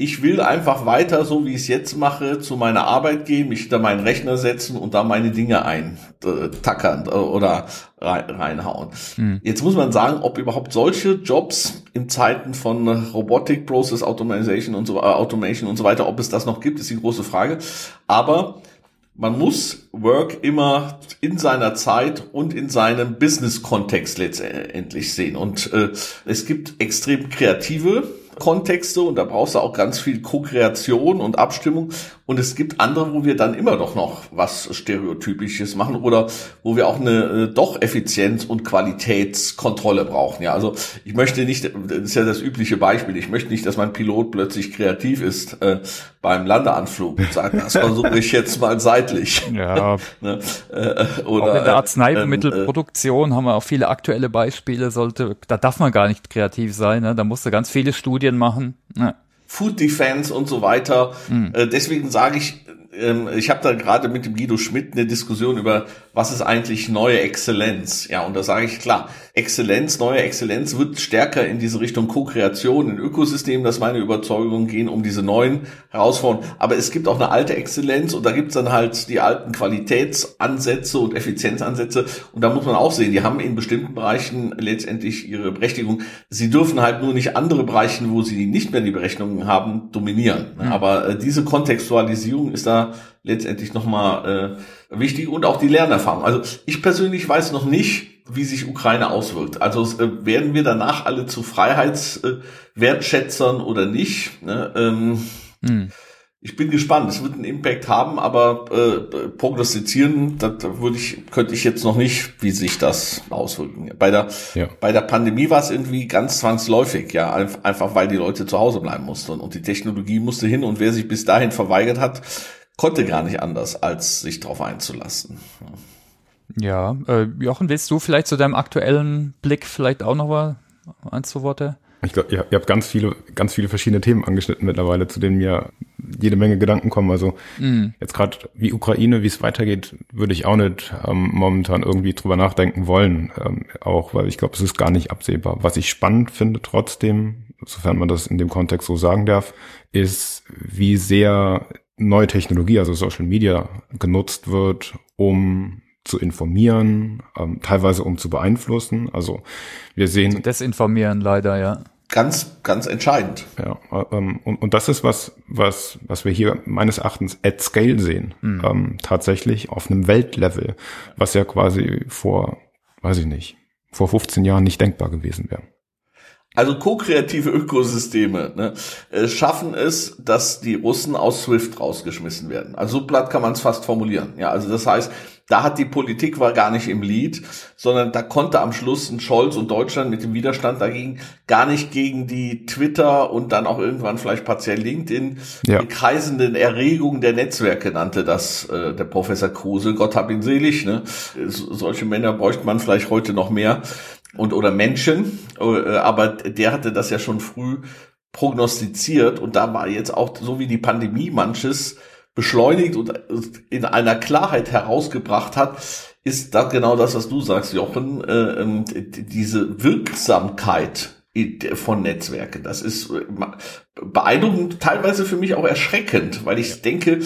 [0.00, 3.60] ich will einfach weiter, so wie ich es jetzt mache, zu meiner Arbeit gehen, mich
[3.60, 7.66] hinter meinen Rechner setzen und da meine Dinge eintackern äh, oder
[8.00, 8.88] reinhauen.
[9.16, 9.40] Hm.
[9.42, 14.86] Jetzt muss man sagen, ob überhaupt solche Jobs in Zeiten von Robotic Process Automation und
[14.86, 17.58] so, äh, Automation und so weiter, ob es das noch gibt, ist die große Frage.
[18.06, 18.62] Aber
[19.14, 25.36] man muss Work immer in seiner Zeit und in seinem Business-Kontext letztendlich sehen.
[25.36, 25.90] Und äh,
[26.24, 28.04] es gibt extrem kreative
[28.40, 31.90] Kontexte und da brauchst du auch ganz viel Co-Kreation und Abstimmung.
[32.26, 36.28] Und es gibt andere, wo wir dann immer doch noch was Stereotypisches machen oder
[36.62, 40.42] wo wir auch eine äh, doch Effizienz und Qualitätskontrolle brauchen.
[40.42, 40.74] Ja, also
[41.04, 44.30] ich möchte nicht, das ist ja das übliche Beispiel, ich möchte nicht, dass mein Pilot
[44.30, 45.80] plötzlich kreativ ist äh,
[46.22, 49.42] beim Landeanflug und sagt, das versuche ich jetzt mal seitlich.
[49.52, 49.96] Ja.
[50.20, 50.38] ne?
[50.70, 55.56] äh, oder, auch in der Arzneimittelproduktion äh, haben wir auch viele aktuelle Beispiele, sollte, da
[55.56, 57.14] darf man gar nicht kreativ sein, ne?
[57.14, 58.74] da musst du ganz viele Studien machen.
[58.96, 59.14] Ne?
[59.46, 61.12] Food Defense und so weiter.
[61.28, 61.52] Mhm.
[61.72, 65.86] Deswegen sage ich, ähm, ich habe da gerade mit dem Guido Schmidt eine Diskussion über,
[66.12, 68.08] was ist eigentlich neue Exzellenz?
[68.08, 72.90] Ja, und da sage ich klar, Exzellenz, neue Exzellenz wird stärker in diese Richtung Co-Kreation
[72.90, 76.48] in Ökosystemen, das ist meine Überzeugung, gehen, um diese neuen Herausforderungen.
[76.58, 80.98] Aber es gibt auch eine alte Exzellenz und da gibt's dann halt die alten Qualitätsansätze
[80.98, 82.06] und Effizienzansätze.
[82.32, 86.02] Und da muss man auch sehen, die haben in bestimmten Bereichen letztendlich ihre Berechtigung.
[86.28, 90.46] Sie dürfen halt nur nicht andere Bereiche, wo sie nicht mehr die Berechnungen haben, dominieren.
[90.56, 90.72] Mhm.
[90.72, 92.79] Aber äh, diese Kontextualisierung ist da
[93.22, 94.56] letztendlich nochmal
[94.90, 96.24] äh, wichtig und auch die Lernerfahrung.
[96.24, 99.60] Also ich persönlich weiß noch nicht, wie sich Ukraine auswirkt.
[99.62, 104.40] Also äh, werden wir danach alle zu Freiheitswertschätzern äh, oder nicht?
[104.42, 104.72] Ne?
[104.76, 105.24] Ähm,
[105.64, 105.88] hm.
[106.42, 107.10] Ich bin gespannt.
[107.10, 111.96] Es wird einen Impact haben, aber äh, prognostizieren, das würde ich, könnte ich jetzt noch
[111.96, 113.90] nicht, wie sich das auswirken.
[113.98, 114.66] Bei der, ja.
[114.80, 118.80] bei der Pandemie war es irgendwie ganz zwangsläufig, ja, einfach weil die Leute zu Hause
[118.80, 122.22] bleiben mussten und die Technologie musste hin und wer sich bis dahin verweigert hat,
[122.80, 125.38] konnte gar nicht anders, als sich darauf einzulassen.
[126.58, 130.56] Ja, äh, Jochen, willst du vielleicht zu deinem aktuellen Blick vielleicht auch noch mal
[131.10, 131.76] ein, zwei Worte?
[132.02, 135.36] Ich glaube, ihr, ihr habt ganz viele, ganz viele verschiedene Themen angeschnitten mittlerweile, zu denen
[135.36, 135.68] mir
[136.22, 137.10] jede Menge Gedanken kommen.
[137.10, 137.92] Also mhm.
[138.00, 142.36] jetzt gerade wie Ukraine, wie es weitergeht, würde ich auch nicht ähm, momentan irgendwie drüber
[142.36, 143.30] nachdenken wollen.
[143.38, 145.58] Ähm, auch, weil ich glaube, es ist gar nicht absehbar.
[145.60, 149.52] Was ich spannend finde trotzdem, sofern man das in dem Kontext so sagen darf,
[149.92, 151.66] ist, wie sehr
[152.00, 159.10] neue Technologie, also Social Media, genutzt wird, um zu informieren, ähm, teilweise um zu beeinflussen.
[159.12, 159.42] Also
[159.94, 160.32] wir sehen.
[160.32, 161.84] Zu desinformieren leider, ja.
[162.08, 163.46] Ganz, ganz entscheidend.
[163.56, 163.78] Ja,
[164.10, 168.34] ähm, und, und das ist was, was, was wir hier meines Erachtens at scale sehen.
[168.40, 168.62] Mhm.
[168.64, 170.74] Ähm, tatsächlich auf einem Weltlevel,
[171.16, 172.58] was ja quasi vor,
[173.02, 173.58] weiß ich nicht,
[173.92, 175.62] vor 15 Jahren nicht denkbar gewesen wäre.
[176.56, 178.74] Also ko-kreative Ökosysteme ne,
[179.10, 182.74] äh, schaffen es, dass die Russen aus SWIFT rausgeschmissen werden.
[182.74, 184.32] Also so platt kann man es fast formulieren.
[184.36, 185.12] Ja, also das heißt,
[185.50, 187.42] da hat die Politik war gar nicht im Lied,
[187.76, 191.90] sondern da konnte am Schluss ein Scholz und Deutschland mit dem Widerstand dagegen gar nicht
[191.90, 195.84] gegen die Twitter und dann auch irgendwann vielleicht partiell LinkedIn ja.
[195.84, 199.94] kreisenden Erregungen der Netzwerke nannte das äh, der Professor Kruse.
[199.94, 200.84] Gott hab ihn selig.
[200.84, 201.02] Ne?
[201.46, 203.82] Solche Männer bräuchte man vielleicht heute noch mehr
[204.36, 207.78] und oder Menschen, äh, aber der hatte das ja schon früh
[208.32, 211.96] prognostiziert und da war jetzt auch so wie die Pandemie manches
[212.34, 213.12] beschleunigt und
[213.70, 215.78] in einer Klarheit herausgebracht hat,
[216.22, 221.16] ist da genau das, was du sagst, Jochen, äh, ähm, diese Wirksamkeit
[221.74, 222.62] von Netzwerken.
[222.62, 223.24] Das ist äh,
[224.00, 227.24] beeindruckend, teilweise für mich auch erschreckend, weil ich denke, äh,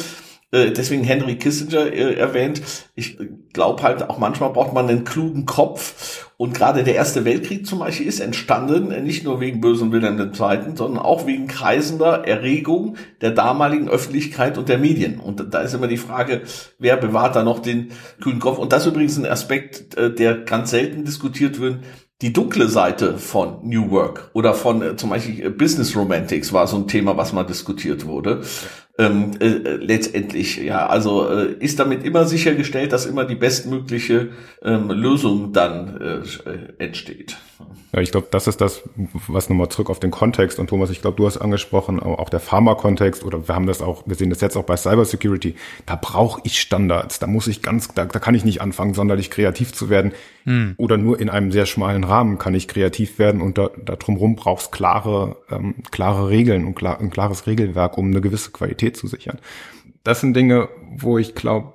[0.54, 2.62] deswegen Henry Kissinger äh, erwähnt.
[2.94, 3.18] Ich
[3.52, 6.30] glaube halt auch manchmal braucht man einen klugen Kopf.
[6.36, 10.18] Und gerade der Erste Weltkrieg zum Beispiel ist entstanden, äh, nicht nur wegen bösen Wilhelm
[10.18, 15.18] II., sondern auch wegen kreisender Erregung der damaligen Öffentlichkeit und der Medien.
[15.18, 16.42] Und da ist immer die Frage,
[16.78, 17.88] wer bewahrt da noch den
[18.22, 18.58] kühlen Kopf?
[18.58, 21.80] Und das ist übrigens ein Aspekt, der ganz selten diskutiert wird
[22.22, 26.76] die dunkle Seite von New Work oder von äh, zum Beispiel Business Romantics war so
[26.76, 28.42] ein Thema, was mal diskutiert wurde
[28.96, 30.58] ähm, äh, äh, letztendlich.
[30.58, 34.30] Ja, also äh, ist damit immer sichergestellt, dass immer die bestmögliche
[34.62, 37.36] ähm, Lösung dann äh, entsteht.
[37.92, 38.82] Ja, ich glaube, das ist das,
[39.28, 42.40] was nochmal zurück auf den Kontext und Thomas, ich glaube, du hast angesprochen, auch der
[42.40, 45.54] Pharma-Kontext oder wir haben das auch, wir sehen das jetzt auch bei Cybersecurity,
[45.86, 49.30] da brauche ich Standards, da muss ich ganz, da, da kann ich nicht anfangen, sonderlich
[49.30, 50.12] kreativ zu werden
[50.44, 50.74] hm.
[50.76, 54.36] oder nur in einem sehr schmalen Rahmen kann ich kreativ werden und da, da drumherum
[54.36, 59.06] brauchst klare, ähm, klare Regeln und klar, ein klares Regelwerk, um eine gewisse Qualität zu
[59.06, 59.38] sichern.
[60.02, 61.74] Das sind Dinge, wo ich glaube,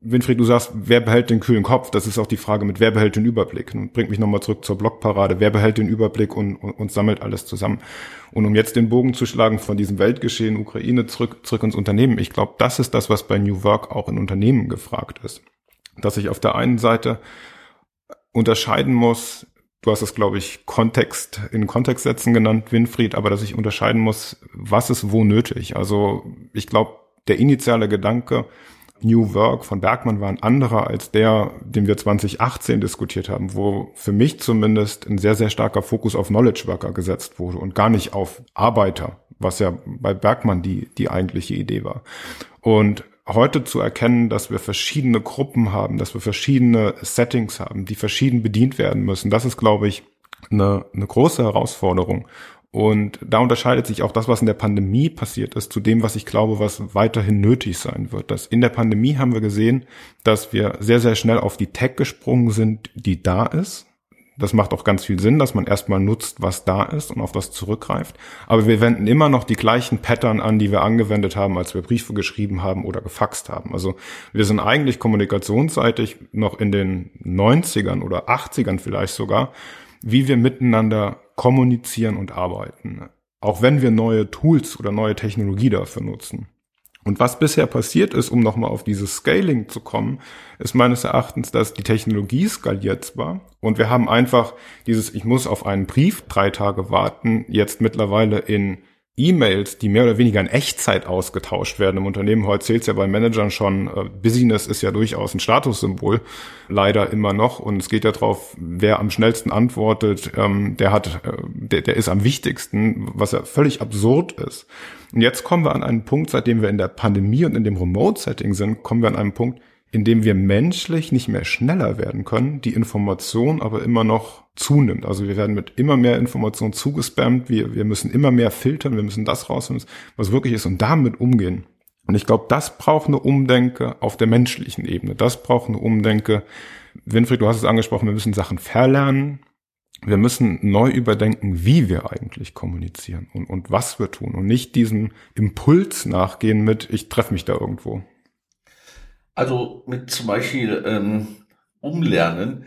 [0.00, 1.90] Winfried, du sagst, wer behält den kühlen Kopf?
[1.90, 3.72] Das ist auch die Frage mit, wer behält den Überblick?
[3.72, 5.38] Und bringt mich nochmal zurück zur Blockparade.
[5.38, 7.78] Wer behält den Überblick und, und, und, sammelt alles zusammen?
[8.32, 12.18] Und um jetzt den Bogen zu schlagen von diesem Weltgeschehen Ukraine zurück, zurück ins Unternehmen.
[12.18, 15.42] Ich glaube, das ist das, was bei New Work auch in Unternehmen gefragt ist.
[15.98, 17.20] Dass ich auf der einen Seite
[18.36, 19.46] unterscheiden muss,
[19.80, 24.00] du hast es, glaube ich, Kontext, in Kontext setzen genannt, Winfried, aber dass ich unterscheiden
[24.00, 25.76] muss, was ist wo nötig.
[25.76, 26.92] Also ich glaube,
[27.28, 28.44] der initiale Gedanke,
[29.00, 33.90] New Work von Bergmann war ein anderer als der, den wir 2018 diskutiert haben, wo
[33.94, 37.88] für mich zumindest ein sehr, sehr starker Fokus auf Knowledge Worker gesetzt wurde und gar
[37.88, 42.02] nicht auf Arbeiter, was ja bei Bergmann die, die eigentliche Idee war.
[42.60, 47.96] Und heute zu erkennen, dass wir verschiedene Gruppen haben, dass wir verschiedene Settings haben, die
[47.96, 50.04] verschieden bedient werden müssen, das ist, glaube ich,
[50.50, 52.26] eine, eine große Herausforderung.
[52.70, 56.14] Und da unterscheidet sich auch das, was in der Pandemie passiert ist, zu dem, was
[56.14, 58.30] ich glaube, was weiterhin nötig sein wird.
[58.30, 59.86] Dass in der Pandemie haben wir gesehen,
[60.24, 63.86] dass wir sehr, sehr schnell auf die Tech gesprungen sind, die da ist.
[64.38, 67.32] Das macht auch ganz viel Sinn, dass man erstmal nutzt, was da ist und auf
[67.32, 68.16] das zurückgreift.
[68.46, 71.80] Aber wir wenden immer noch die gleichen Pattern an, die wir angewendet haben, als wir
[71.80, 73.72] Briefe geschrieben haben oder gefaxt haben.
[73.72, 73.96] Also
[74.32, 79.52] wir sind eigentlich kommunikationsseitig noch in den 90ern oder 80ern vielleicht sogar,
[80.02, 83.08] wie wir miteinander kommunizieren und arbeiten.
[83.40, 86.48] Auch wenn wir neue Tools oder neue Technologie dafür nutzen.
[87.06, 90.18] Und was bisher passiert ist, um nochmal auf dieses Scaling zu kommen,
[90.58, 94.54] ist meines Erachtens, dass die Technologie skaliert zwar und wir haben einfach
[94.88, 98.78] dieses, ich muss auf einen Brief drei Tage warten, jetzt mittlerweile in
[99.18, 102.46] E-Mails, die mehr oder weniger in Echtzeit ausgetauscht werden im Unternehmen.
[102.46, 106.20] Heute zählt es ja bei Managern schon, äh, Business ist ja durchaus ein Statussymbol,
[106.68, 107.58] leider immer noch.
[107.58, 111.96] Und es geht ja drauf, wer am schnellsten antwortet, ähm, der hat, äh, der, der
[111.96, 114.66] ist am wichtigsten, was ja völlig absurd ist.
[115.14, 117.78] Und jetzt kommen wir an einen Punkt, seitdem wir in der Pandemie und in dem
[117.78, 119.62] Remote-Setting sind, kommen wir an einen Punkt,
[119.96, 125.06] in dem wir menschlich nicht mehr schneller werden können, die Information aber immer noch zunimmt.
[125.06, 129.02] Also wir werden mit immer mehr Informationen zugespammt, wir, wir müssen immer mehr filtern, wir
[129.02, 129.86] müssen das rausfinden,
[130.18, 131.64] was wirklich ist und damit umgehen.
[132.06, 135.14] Und ich glaube, das braucht eine Umdenke auf der menschlichen Ebene.
[135.14, 136.42] Das braucht eine Umdenke.
[137.06, 139.38] Winfried, du hast es angesprochen, wir müssen Sachen verlernen.
[140.04, 144.74] wir müssen neu überdenken, wie wir eigentlich kommunizieren und, und was wir tun und nicht
[144.74, 148.02] diesem Impuls nachgehen mit, ich treffe mich da irgendwo.
[149.36, 151.36] Also mit zum Beispiel ähm,
[151.80, 152.64] Umlernen.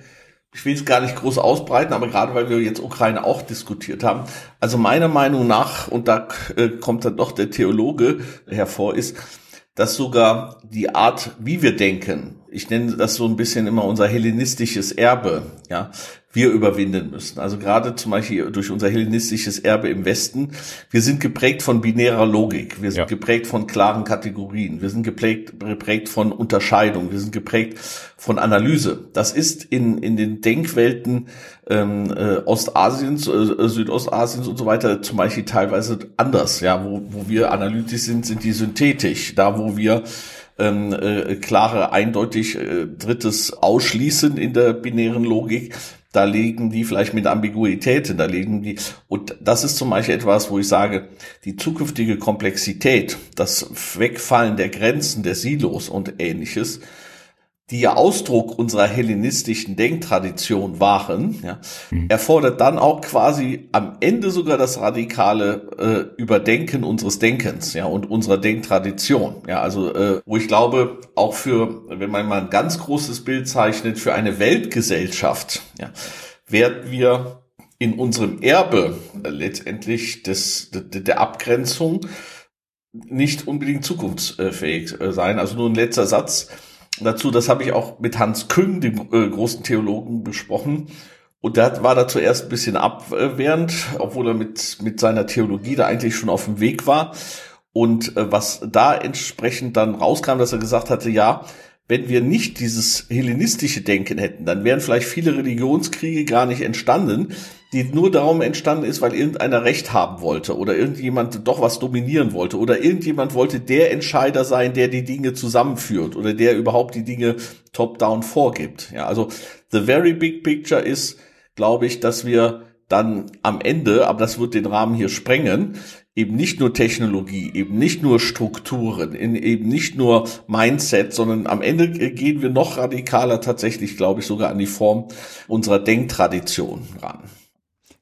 [0.54, 4.04] Ich will es gar nicht groß ausbreiten, aber gerade weil wir jetzt Ukraine auch diskutiert
[4.04, 4.24] haben.
[4.60, 9.18] Also meiner Meinung nach, und da äh, kommt dann doch der Theologe hervor, ist,
[9.74, 14.08] dass sogar die Art, wie wir denken, ich nenne das so ein bisschen immer unser
[14.08, 15.92] hellenistisches Erbe, ja,
[16.32, 17.40] wir überwinden müssen.
[17.40, 20.50] Also gerade zum Beispiel durch unser hellenistisches Erbe im Westen.
[20.92, 22.84] Wir sind geprägt von binärer Logik.
[22.84, 23.06] Wir sind ja.
[23.06, 24.80] geprägt von klaren Kategorien.
[24.80, 27.12] Wir sind geprägt, geprägt von Unterscheidung.
[27.12, 27.80] Wir sind geprägt
[28.16, 29.08] von Analyse.
[29.14, 31.30] Das ist in, in den Denkwelten
[31.68, 36.60] ähm, äh, Ostasiens, äh, Südostasiens und so weiter zum Beispiel teilweise anders.
[36.60, 39.34] Ja, wo, wo wir analytisch sind, sind die synthetisch.
[39.34, 40.04] Da, wo wir
[40.60, 45.76] ähm, äh, klare, eindeutig äh, Drittes ausschließen in der binären Logik,
[46.12, 50.50] da liegen die vielleicht mit Ambiguitäten, da liegen die, und das ist zum Beispiel etwas,
[50.50, 51.10] wo ich sage,
[51.46, 53.70] die zukünftige Komplexität, das
[54.00, 56.80] Wegfallen der Grenzen, der Silos und ähnliches,
[57.72, 61.60] die ja Ausdruck unserer hellenistischen Denktradition waren, ja,
[61.92, 62.08] mhm.
[62.10, 65.70] erfordert dann auch quasi am Ende sogar das radikale
[66.18, 71.34] äh, Überdenken unseres Denkens, ja, und unserer Denktradition, ja, also äh, wo ich glaube, auch
[71.34, 75.92] für, wenn man mal ein ganz großes Bild zeichnet, für eine Weltgesellschaft, ja,
[76.48, 77.44] werden wir
[77.78, 82.08] in unserem Erbe äh, letztendlich des, de, der Abgrenzung
[82.92, 85.38] nicht unbedingt zukunftsfähig äh, sein.
[85.38, 86.50] Also nur ein letzter Satz
[87.00, 90.88] dazu, das habe ich auch mit Hans Küng, dem äh, großen Theologen, besprochen.
[91.42, 95.86] Und der war da zuerst ein bisschen abwehrend, obwohl er mit, mit seiner Theologie da
[95.86, 97.14] eigentlich schon auf dem Weg war.
[97.72, 101.46] Und äh, was da entsprechend dann rauskam, dass er gesagt hatte, ja,
[101.90, 107.34] wenn wir nicht dieses hellenistische Denken hätten, dann wären vielleicht viele Religionskriege gar nicht entstanden,
[107.74, 112.34] die nur darum entstanden ist, weil irgendeiner Recht haben wollte oder irgendjemand doch was dominieren
[112.34, 117.04] wollte oder irgendjemand wollte der Entscheider sein, der die Dinge zusammenführt oder der überhaupt die
[117.04, 117.38] Dinge
[117.74, 118.92] top-down vorgibt.
[118.94, 119.30] Ja, also
[119.72, 121.18] the very big picture ist,
[121.56, 125.76] glaube ich, dass wir dann am Ende, aber das wird den Rahmen hier sprengen,
[126.16, 131.90] eben nicht nur Technologie, eben nicht nur Strukturen, eben nicht nur Mindset, sondern am Ende
[132.12, 135.08] gehen wir noch radikaler tatsächlich, glaube ich, sogar an die Form
[135.48, 137.20] unserer Denktradition ran.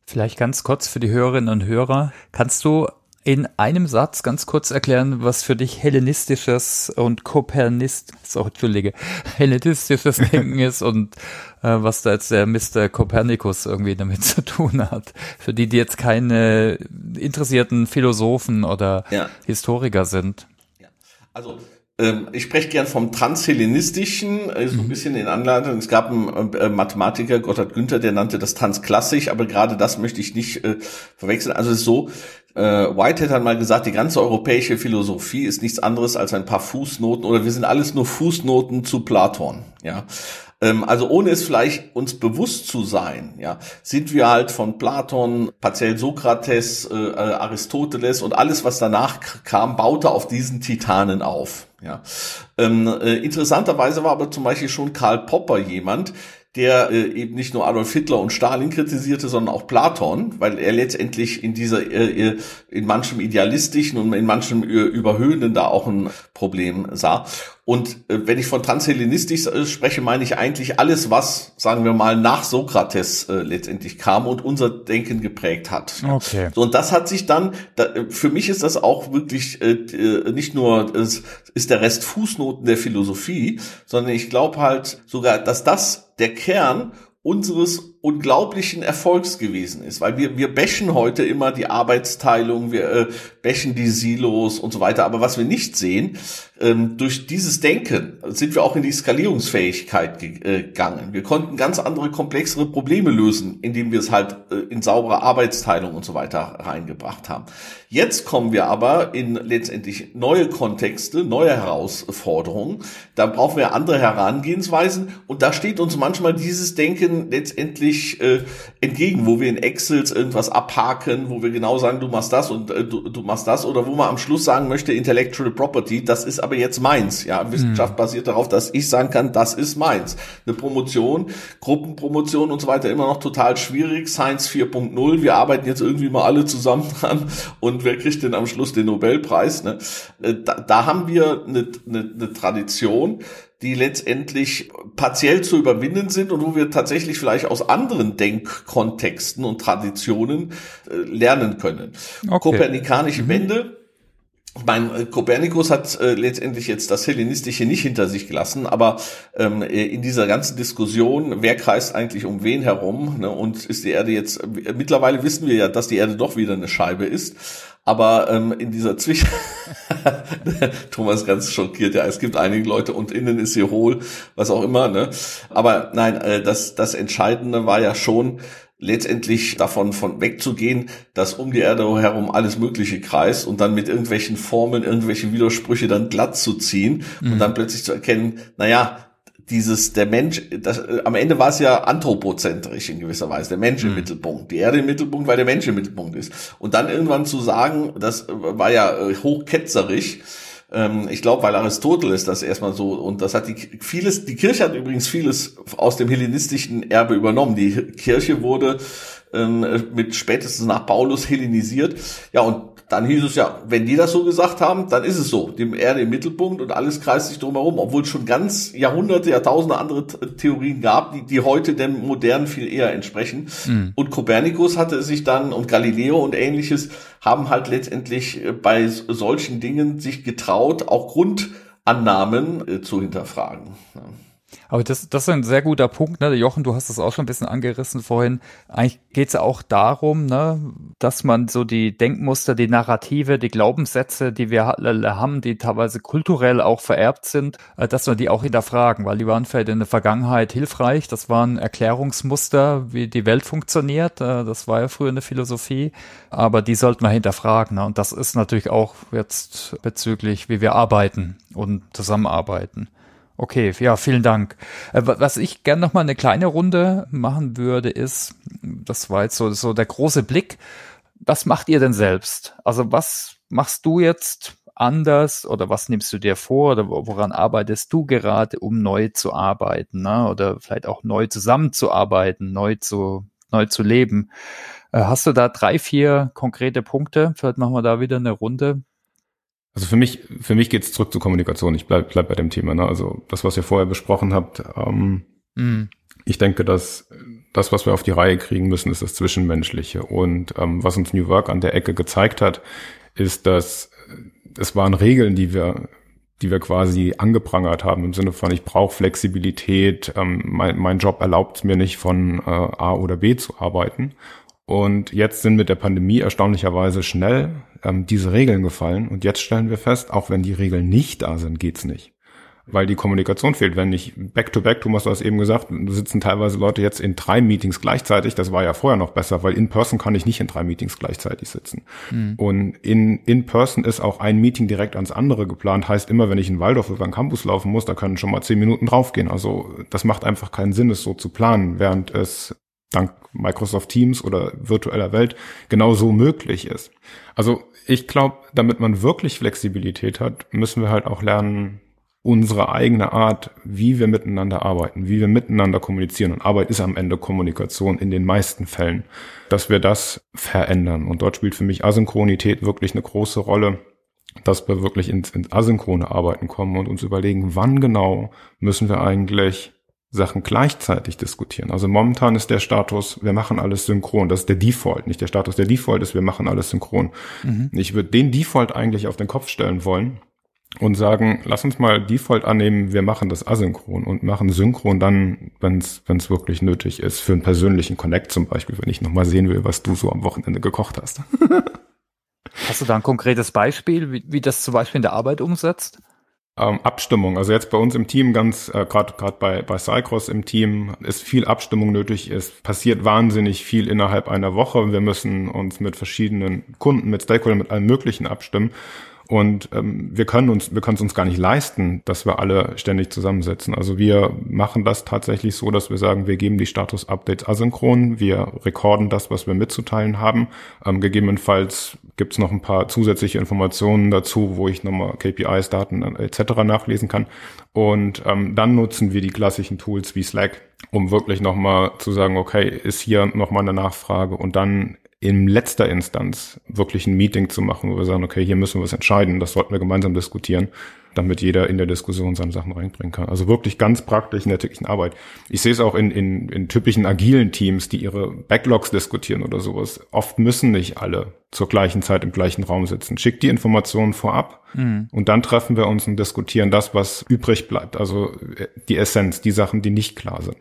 [0.06, 2.14] Vielleicht ganz kurz für die Hörerinnen und Hörer.
[2.32, 2.88] Kannst du
[3.28, 8.94] in einem Satz ganz kurz erklären, was für dich hellenistisches und Kopernist, so, Entschuldige,
[9.38, 11.14] hellenistisches Denken ist und
[11.62, 12.88] äh, was da jetzt der Mr.
[12.88, 15.14] Kopernikus irgendwie damit zu tun hat.
[15.40, 16.80] Für die, die jetzt keine
[17.20, 19.30] interessierten Philosophen oder ja.
[19.46, 20.48] Historiker sind.
[20.80, 20.88] Ja.
[21.34, 21.60] Also
[22.00, 24.90] ähm, ich spreche gern vom Transhellenistischen, äh, so ein mhm.
[24.90, 25.80] bisschen in Anleitung.
[25.80, 30.22] Es gab einen äh, Mathematiker, Gotthard Günther, der nannte das Transklassisch, aber gerade das möchte
[30.22, 30.78] ich nicht äh,
[31.18, 31.56] verwechseln.
[31.56, 32.12] Also es ist so, äh,
[32.64, 37.26] Whitehead hat mal gesagt, die ganze europäische Philosophie ist nichts anderes als ein paar Fußnoten
[37.26, 39.64] oder wir sind alles nur Fußnoten zu Platon.
[39.84, 40.06] Ja,
[40.60, 45.52] ähm, also ohne es vielleicht uns bewusst zu sein, ja, sind wir halt von Platon,
[45.62, 51.68] partiell Sokrates, äh, äh, Aristoteles und alles, was danach kam, baute auf diesen Titanen auf.
[51.84, 52.02] Ja.
[52.58, 56.12] Ähm, äh, interessanterweise war aber zum Beispiel schon Karl Popper jemand,
[56.58, 60.74] der äh, eben nicht nur Adolf Hitler und Stalin kritisierte, sondern auch Platon, weil er
[60.74, 62.38] letztendlich in dieser äh, äh
[62.70, 67.26] in manchem idealistischen und in manchem äh, überhöhenden da auch ein Problem sah.
[67.70, 71.92] Und äh, wenn ich von transhellenistisch äh, spreche, meine ich eigentlich alles, was, sagen wir
[71.92, 75.96] mal, nach Sokrates äh, letztendlich kam und unser Denken geprägt hat.
[76.02, 76.50] Okay.
[76.56, 79.74] So, und das hat sich dann, da, äh, für mich ist das auch wirklich äh,
[80.32, 81.24] nicht nur, es
[81.56, 86.94] ist der Rest Fußnoten der Philosophie, sondern ich glaube halt sogar, dass das der Kern
[87.22, 93.08] unseres unglaublichen Erfolgs gewesen ist, weil wir wir bashen heute immer die Arbeitsteilung, wir äh,
[93.42, 96.18] bashen die Silos und so weiter, aber was wir nicht sehen,
[96.60, 101.14] ähm, durch dieses Denken sind wir auch in die Skalierungsfähigkeit äh, gegangen.
[101.14, 105.96] Wir konnten ganz andere, komplexere Probleme lösen, indem wir es halt äh, in saubere Arbeitsteilung
[105.96, 107.46] und so weiter reingebracht haben.
[107.90, 112.80] Jetzt kommen wir aber in letztendlich neue Kontexte, neue Herausforderungen.
[113.16, 118.44] Da brauchen wir andere Herangehensweisen und da steht uns manchmal dieses Denken letztendlich äh,
[118.82, 122.72] entgegen, wo wir in Excels irgendwas abhaken, wo wir genau sagen, du machst das und
[122.72, 126.26] äh, du, du machst das oder wo man am Schluss sagen möchte, Intellectual Property, das
[126.26, 127.24] ist aber jetzt meins.
[127.24, 127.98] Ja, Wissenschaft mhm.
[127.98, 130.18] basiert darauf, dass ich sagen kann, das ist meins.
[130.46, 131.28] Eine Promotion,
[131.62, 134.10] Gruppenpromotion und so weiter immer noch total schwierig.
[134.10, 137.28] Science 4.0, wir arbeiten jetzt irgendwie mal alle zusammen dran
[137.60, 139.64] und wer kriegt denn am Schluss den Nobelpreis?
[139.64, 139.78] Ne?
[140.22, 143.20] Äh, da, da haben wir eine, eine, eine Tradition,
[143.62, 149.60] die letztendlich partiell zu überwinden sind und wo wir tatsächlich vielleicht aus anderen Denkkontexten und
[149.60, 150.52] Traditionen
[150.90, 151.94] äh, lernen können.
[152.28, 152.38] Okay.
[152.40, 153.30] Kopernikanische mhm.
[153.30, 153.78] Wende
[154.66, 158.98] mein äh, Kopernikus hat äh, letztendlich jetzt das Hellenistische nicht hinter sich gelassen, aber
[159.36, 163.84] ähm, äh, in dieser ganzen Diskussion, wer kreist eigentlich um wen herum ne, und ist
[163.84, 167.06] die Erde jetzt, äh, mittlerweile wissen wir ja, dass die Erde doch wieder eine Scheibe
[167.06, 167.36] ist,
[167.86, 169.30] aber ähm, in dieser Zwischen...
[170.92, 174.00] Thomas ganz schockiert, ja, es gibt einige Leute und innen ist sie hohl,
[174.36, 175.10] was auch immer, ne?
[175.50, 178.40] Aber nein, äh, das, das Entscheidende war ja schon,
[178.80, 183.90] letztendlich davon von wegzugehen, dass um die Erde herum alles Mögliche kreist und dann mit
[183.90, 187.34] irgendwelchen Formeln, irgendwelche Widersprüche dann glatt zu ziehen mhm.
[187.34, 189.08] und dann plötzlich zu erkennen, naja,
[189.50, 193.58] dieses, der Mensch, das, äh, am Ende war es ja anthropozentrisch in gewisser Weise, der
[193.58, 193.96] Mensch im mhm.
[193.96, 196.56] Mittelpunkt, die Erde im Mittelpunkt, weil der Mensch im Mittelpunkt ist.
[196.60, 200.20] Und dann irgendwann zu sagen, das war ja äh, hochketzerisch,
[200.72, 204.66] ähm, ich glaube, weil Aristoteles das erstmal so, und das hat die vieles, die Kirche
[204.66, 207.56] hat übrigens vieles aus dem hellenistischen Erbe übernommen.
[207.56, 208.78] Die Kirche wurde
[209.34, 211.96] ähm, mit spätestens nach Paulus hellenisiert.
[212.34, 215.30] Ja, und dann hieß es ja, wenn die das so gesagt haben, dann ist es
[215.30, 215.50] so.
[215.50, 219.78] Dem Erde im Mittelpunkt und alles kreist sich drumherum, obwohl es schon ganz Jahrhunderte, Jahrtausende
[219.78, 223.50] andere Theorien gab, die, die heute dem modernen viel eher entsprechen.
[223.66, 223.92] Mhm.
[223.96, 229.60] Und Kopernikus hatte sich dann und Galileo und ähnliches haben halt letztendlich äh, bei solchen
[229.60, 233.72] Dingen sich getraut, auch Grundannahmen äh, zu hinterfragen.
[233.96, 234.02] Ja.
[234.70, 236.34] Aber das, das ist ein sehr guter Punkt, ne?
[236.34, 238.40] Jochen, du hast das auch schon ein bisschen angerissen vorhin.
[238.70, 244.32] Eigentlich geht es auch darum, ne, dass man so die Denkmuster, die Narrative, die Glaubenssätze,
[244.32, 249.06] die wir haben, die teilweise kulturell auch vererbt sind, äh, dass wir die auch hinterfragen,
[249.06, 251.08] weil die waren vielleicht in der Vergangenheit hilfreich.
[251.08, 254.22] Das waren Erklärungsmuster, wie die Welt funktioniert.
[254.22, 255.92] Äh, das war ja früher eine Philosophie.
[256.30, 257.76] Aber die sollten wir hinterfragen.
[257.76, 257.86] Ne?
[257.86, 262.90] Und das ist natürlich auch jetzt bezüglich, wie wir arbeiten und zusammenarbeiten.
[263.38, 264.58] Okay, ja, vielen Dank.
[264.94, 269.38] Äh, was ich gerne noch mal eine kleine Runde machen würde, ist, das war jetzt
[269.38, 270.58] so, so der große Blick.
[271.20, 272.56] Was macht ihr denn selbst?
[272.64, 277.92] Also was machst du jetzt anders oder was nimmst du dir vor oder woran arbeitest
[277.94, 280.28] du gerade, um neu zu arbeiten ne?
[280.30, 284.32] oder vielleicht auch neu zusammenzuarbeiten, neu zu, neu zu leben?
[284.92, 287.34] Äh, hast du da drei, vier konkrete Punkte?
[287.36, 288.82] Vielleicht machen wir da wieder eine Runde.
[289.78, 291.76] Also für mich, für mich geht es zurück zur Kommunikation.
[291.76, 292.74] Ich bleib, bleib bei dem Thema.
[292.74, 292.88] Ne?
[292.88, 294.64] Also das, was ihr vorher besprochen habt.
[294.76, 295.90] Ähm, mm.
[296.26, 297.08] Ich denke, dass
[297.54, 300.02] das, was wir auf die Reihe kriegen müssen, ist das Zwischenmenschliche.
[300.02, 302.64] Und ähm, was uns New Work an der Ecke gezeigt hat,
[303.14, 303.92] ist, dass
[304.58, 305.88] es waren Regeln, die wir
[306.42, 311.20] die wir quasi angeprangert haben im Sinne von, ich brauche Flexibilität, ähm, mein, mein Job
[311.22, 314.14] erlaubt es mir nicht von äh, A oder B zu arbeiten.
[314.66, 317.52] Und jetzt sind mit der Pandemie erstaunlicherweise schnell
[317.84, 319.08] ähm, diese Regeln gefallen.
[319.08, 322.14] Und jetzt stellen wir fest, auch wenn die Regeln nicht da sind, geht's nicht.
[322.70, 323.78] Weil die Kommunikation fehlt.
[323.78, 327.80] Wenn ich back-to-back, Thomas, du hast eben gesagt, sitzen teilweise Leute jetzt in drei Meetings
[327.80, 328.36] gleichzeitig.
[328.36, 331.00] Das war ja vorher noch besser, weil in person kann ich nicht in drei Meetings
[331.00, 331.84] gleichzeitig sitzen.
[332.12, 332.34] Mhm.
[332.36, 335.88] Und in, in person ist auch ein Meeting direkt ans andere geplant.
[335.88, 338.42] Heißt immer, wenn ich in Waldorf über den Campus laufen muss, da können schon mal
[338.42, 339.30] zehn Minuten draufgehen.
[339.30, 342.54] Also das macht einfach keinen Sinn, es so zu planen, während es
[342.92, 345.36] dank Microsoft Teams oder virtueller Welt
[345.70, 346.92] genauso möglich ist.
[347.36, 351.82] Also ich glaube, damit man wirklich Flexibilität hat, müssen wir halt auch lernen,
[352.28, 356.34] unsere eigene Art, wie wir miteinander arbeiten, wie wir miteinander kommunizieren.
[356.34, 359.06] Und Arbeit ist am Ende Kommunikation in den meisten Fällen,
[359.48, 361.08] dass wir das verändern.
[361.08, 363.80] Und dort spielt für mich Asynchronität wirklich eine große Rolle,
[364.44, 369.00] dass wir wirklich ins, ins asynchrone Arbeiten kommen und uns überlegen, wann genau müssen wir
[369.00, 369.72] eigentlich
[370.10, 371.72] Sachen gleichzeitig diskutieren.
[371.72, 374.30] Also momentan ist der Status, wir machen alles synchron.
[374.30, 375.56] Das ist der Default, nicht der Status.
[375.56, 377.12] Der Default ist, wir machen alles synchron.
[377.44, 377.70] Mhm.
[377.74, 380.22] Ich würde den Default eigentlich auf den Kopf stellen wollen
[380.80, 385.52] und sagen, lass uns mal Default annehmen, wir machen das asynchron und machen synchron dann,
[385.60, 389.50] wenn es wirklich nötig ist, für einen persönlichen Connect zum Beispiel, wenn ich nochmal sehen
[389.50, 391.22] will, was du so am Wochenende gekocht hast.
[392.68, 396.00] hast du da ein konkretes Beispiel, wie, wie das zum Beispiel in der Arbeit umsetzt?
[396.60, 397.38] Ähm, Abstimmung.
[397.38, 400.96] Also jetzt bei uns im Team, ganz äh, gerade gerade bei bei Cycross im Team
[401.02, 402.32] ist viel Abstimmung nötig.
[402.32, 404.92] Es passiert wahnsinnig viel innerhalb einer Woche.
[404.92, 408.72] Wir müssen uns mit verschiedenen Kunden, mit Stakeholdern, mit allem Möglichen abstimmen.
[409.30, 412.78] Und ähm, wir können uns, wir können es uns gar nicht leisten, dass wir alle
[412.78, 413.76] ständig zusammensetzen.
[413.76, 418.54] Also wir machen das tatsächlich so, dass wir sagen, wir geben die Status-Updates asynchron, wir
[418.64, 420.48] rekorden das, was wir mitzuteilen haben.
[420.86, 426.04] Ähm, gegebenenfalls gibt es noch ein paar zusätzliche Informationen dazu, wo ich nochmal KPIs, Daten
[426.04, 426.64] äh, etc.
[426.64, 427.28] nachlesen kann.
[427.74, 430.62] Und ähm, dann nutzen wir die klassischen Tools wie Slack,
[430.92, 435.90] um wirklich nochmal zu sagen, okay, ist hier nochmal eine Nachfrage und dann in letzter
[435.90, 439.40] Instanz wirklich ein Meeting zu machen, wo wir sagen, okay, hier müssen wir was entscheiden,
[439.40, 440.68] das sollten wir gemeinsam diskutieren,
[441.16, 443.28] damit jeder in der Diskussion seine Sachen reinbringen kann.
[443.28, 445.16] Also wirklich ganz praktisch in der täglichen Arbeit.
[445.50, 449.60] Ich sehe es auch in, in, in typischen agilen Teams, die ihre Backlogs diskutieren oder
[449.60, 450.00] sowas.
[450.12, 453.18] Oft müssen nicht alle zur gleichen Zeit im gleichen Raum sitzen.
[453.18, 455.08] Schickt die Informationen vorab mhm.
[455.12, 457.98] und dann treffen wir uns und diskutieren das, was übrig bleibt.
[457.98, 460.58] Also äh, die Essenz, die Sachen, die nicht klar sind.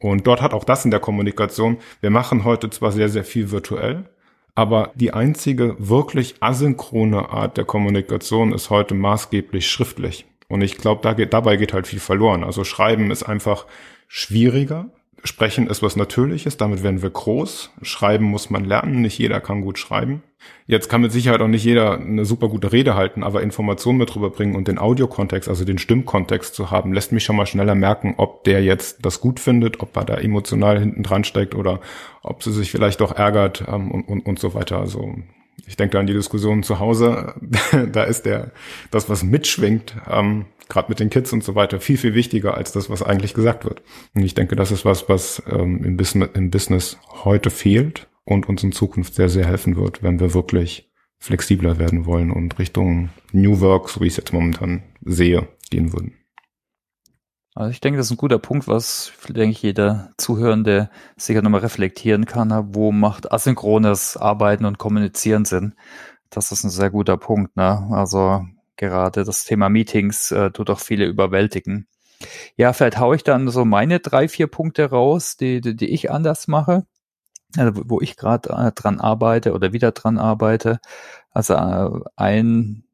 [0.00, 1.78] Und dort hat auch das in der Kommunikation.
[2.00, 4.08] Wir machen heute zwar sehr, sehr viel virtuell,
[4.54, 10.26] aber die einzige wirklich asynchrone Art der Kommunikation ist heute maßgeblich schriftlich.
[10.48, 12.42] Und ich glaube, da geht, dabei geht halt viel verloren.
[12.42, 13.66] Also Schreiben ist einfach
[14.08, 14.86] schwieriger,
[15.24, 17.70] Sprechen ist was Natürliches, damit werden wir groß.
[17.82, 20.22] Schreiben muss man lernen, nicht jeder kann gut schreiben.
[20.66, 24.14] Jetzt kann mit Sicherheit auch nicht jeder eine super gute Rede halten, aber Informationen mit
[24.14, 28.14] rüberbringen und den Audiokontext, also den Stimmkontext zu haben, lässt mich schon mal schneller merken,
[28.16, 31.80] ob der jetzt das gut findet, ob er da emotional hinten dran steckt oder
[32.22, 34.78] ob sie sich vielleicht auch ärgert ähm, und, und, und so weiter.
[34.78, 35.16] Also
[35.66, 37.34] ich denke an die Diskussion zu Hause,
[37.92, 38.52] da ist der,
[38.90, 42.72] das, was mitschwingt, ähm, gerade mit den Kids und so weiter, viel, viel wichtiger als
[42.72, 43.82] das, was eigentlich gesagt wird.
[44.14, 48.48] Und ich denke, das ist was, was ähm, im, Business, im Business heute fehlt und
[48.48, 53.10] uns in Zukunft sehr, sehr helfen wird, wenn wir wirklich flexibler werden wollen und Richtung
[53.32, 56.14] New Work, so wie ich es jetzt momentan sehe, gehen würden.
[57.54, 61.62] Also ich denke, das ist ein guter Punkt, was, denke ich, jeder Zuhörende sicher nochmal
[61.62, 62.74] reflektieren kann.
[62.74, 65.74] Wo macht asynchrones Arbeiten und Kommunizieren Sinn?
[66.30, 67.56] Das ist ein sehr guter Punkt.
[67.56, 67.88] Ne?
[67.90, 68.44] Also
[68.76, 71.88] gerade das Thema Meetings äh, tut auch viele überwältigen.
[72.56, 76.10] Ja, vielleicht haue ich dann so meine drei, vier Punkte raus, die, die, die ich
[76.10, 76.86] anders mache,
[77.56, 80.80] also wo ich gerade äh, dran arbeite oder wieder dran arbeite.
[81.32, 82.84] Also äh, ein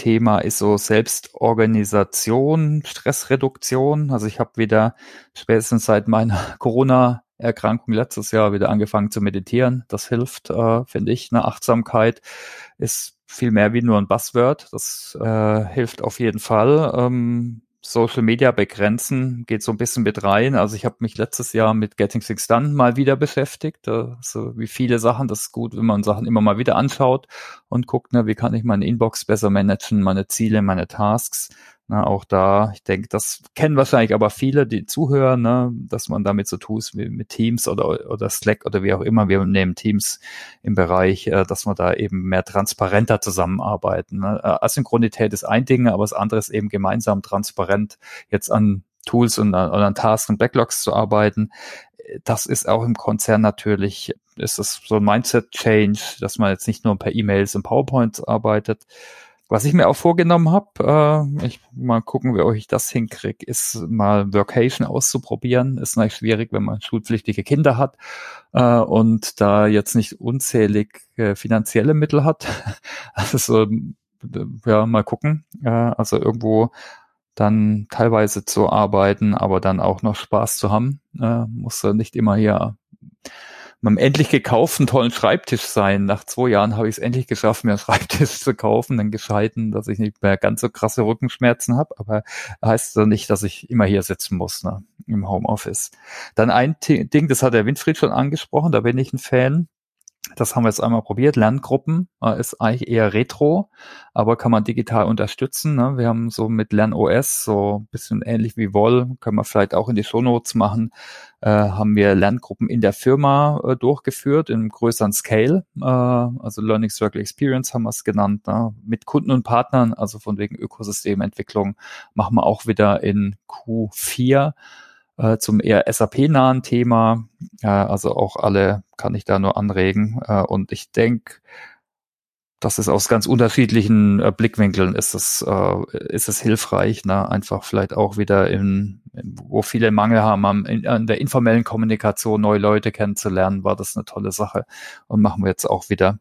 [0.00, 4.10] Thema ist so Selbstorganisation, Stressreduktion.
[4.10, 4.94] Also ich habe wieder
[5.34, 9.84] spätestens seit meiner Corona Erkrankung letztes Jahr wieder angefangen zu meditieren.
[9.88, 11.28] Das hilft, äh, finde ich.
[11.32, 12.22] Eine Achtsamkeit
[12.78, 14.68] ist viel mehr wie nur ein Buzzword.
[14.72, 16.94] Das äh, hilft auf jeden Fall.
[16.96, 20.54] Ähm, Social Media begrenzen geht so ein bisschen mit rein.
[20.54, 23.88] Also ich habe mich letztes Jahr mit Getting Things Done mal wieder beschäftigt.
[23.88, 27.26] Also wie viele Sachen, das ist gut, wenn man Sachen immer mal wieder anschaut
[27.68, 31.48] und guckt, ne, wie kann ich meine Inbox besser managen, meine Ziele, meine Tasks.
[31.92, 36.22] Na, auch da, ich denke, das kennen wahrscheinlich aber viele, die zuhören, ne, dass man
[36.22, 39.28] damit so tut wie mit Teams oder, oder Slack oder wie auch immer.
[39.28, 40.20] Wir nehmen Teams
[40.62, 44.20] im Bereich, äh, dass wir da eben mehr transparenter zusammenarbeiten.
[44.20, 44.38] Ne.
[44.40, 49.38] Äh, Asynchronität ist ein Ding, aber das andere ist eben gemeinsam transparent jetzt an Tools
[49.38, 51.50] und an, an Tasks und Backlogs zu arbeiten.
[52.22, 56.84] Das ist auch im Konzern natürlich, ist das so ein Mindset-Change, dass man jetzt nicht
[56.84, 58.86] nur per E-Mails und PowerPoints arbeitet,
[59.50, 63.84] was ich mir auch vorgenommen habe, äh, ich mal gucken, wie ich das hinkriege, ist
[63.88, 65.76] mal Workation auszuprobieren.
[65.76, 67.96] Ist natürlich schwierig, wenn man schulpflichtige Kinder hat
[68.52, 72.46] äh, und da jetzt nicht unzählig äh, finanzielle Mittel hat.
[73.12, 73.66] Also so,
[74.66, 75.44] ja, mal gucken.
[75.62, 76.70] Äh, also irgendwo
[77.34, 81.00] dann teilweise zu arbeiten, aber dann auch noch Spaß zu haben.
[81.20, 82.76] Äh, muss nicht immer hier
[83.80, 86.04] meinem endlich gekauften tollen Schreibtisch sein.
[86.04, 89.72] Nach zwei Jahren habe ich es endlich geschafft, mir einen Schreibtisch zu kaufen, dann gescheiten,
[89.72, 92.22] dass ich nicht mehr ganz so krasse Rückenschmerzen habe, aber
[92.64, 95.90] heißt so nicht, dass ich immer hier sitzen muss, ne, im Homeoffice.
[96.34, 99.68] Dann ein Ding, das hat der Winfried schon angesprochen, da bin ich ein Fan.
[100.36, 101.36] Das haben wir jetzt einmal probiert.
[101.36, 103.70] Lerngruppen äh, ist eigentlich eher retro,
[104.14, 105.74] aber kann man digital unterstützen.
[105.74, 105.96] Ne?
[105.96, 109.88] Wir haben so mit LernOS, so ein bisschen ähnlich wie Woll, können wir vielleicht auch
[109.88, 110.92] in die Shownotes machen,
[111.40, 115.64] äh, haben wir Lerngruppen in der Firma äh, durchgeführt, in größeren Scale.
[115.80, 118.74] Äh, also Learning Circle Experience haben wir es genannt, ne?
[118.84, 121.76] mit Kunden und Partnern, also von wegen Ökosystementwicklung,
[122.14, 124.52] machen wir auch wieder in Q4
[125.20, 127.24] äh, zum eher SAP-nahen Thema.
[127.62, 130.20] Äh, also auch alle kann ich da nur anregen.
[130.26, 131.40] Äh, und ich denke,
[132.60, 137.28] das ist aus ganz unterschiedlichen äh, Blickwinkeln ist es, äh, ist es hilfreich, ne?
[137.30, 141.64] einfach vielleicht auch wieder in, in wo viele Mangel haben, am, in, an der informellen
[141.64, 144.66] Kommunikation neue Leute kennenzulernen, war das eine tolle Sache
[145.06, 146.18] und machen wir jetzt auch wieder.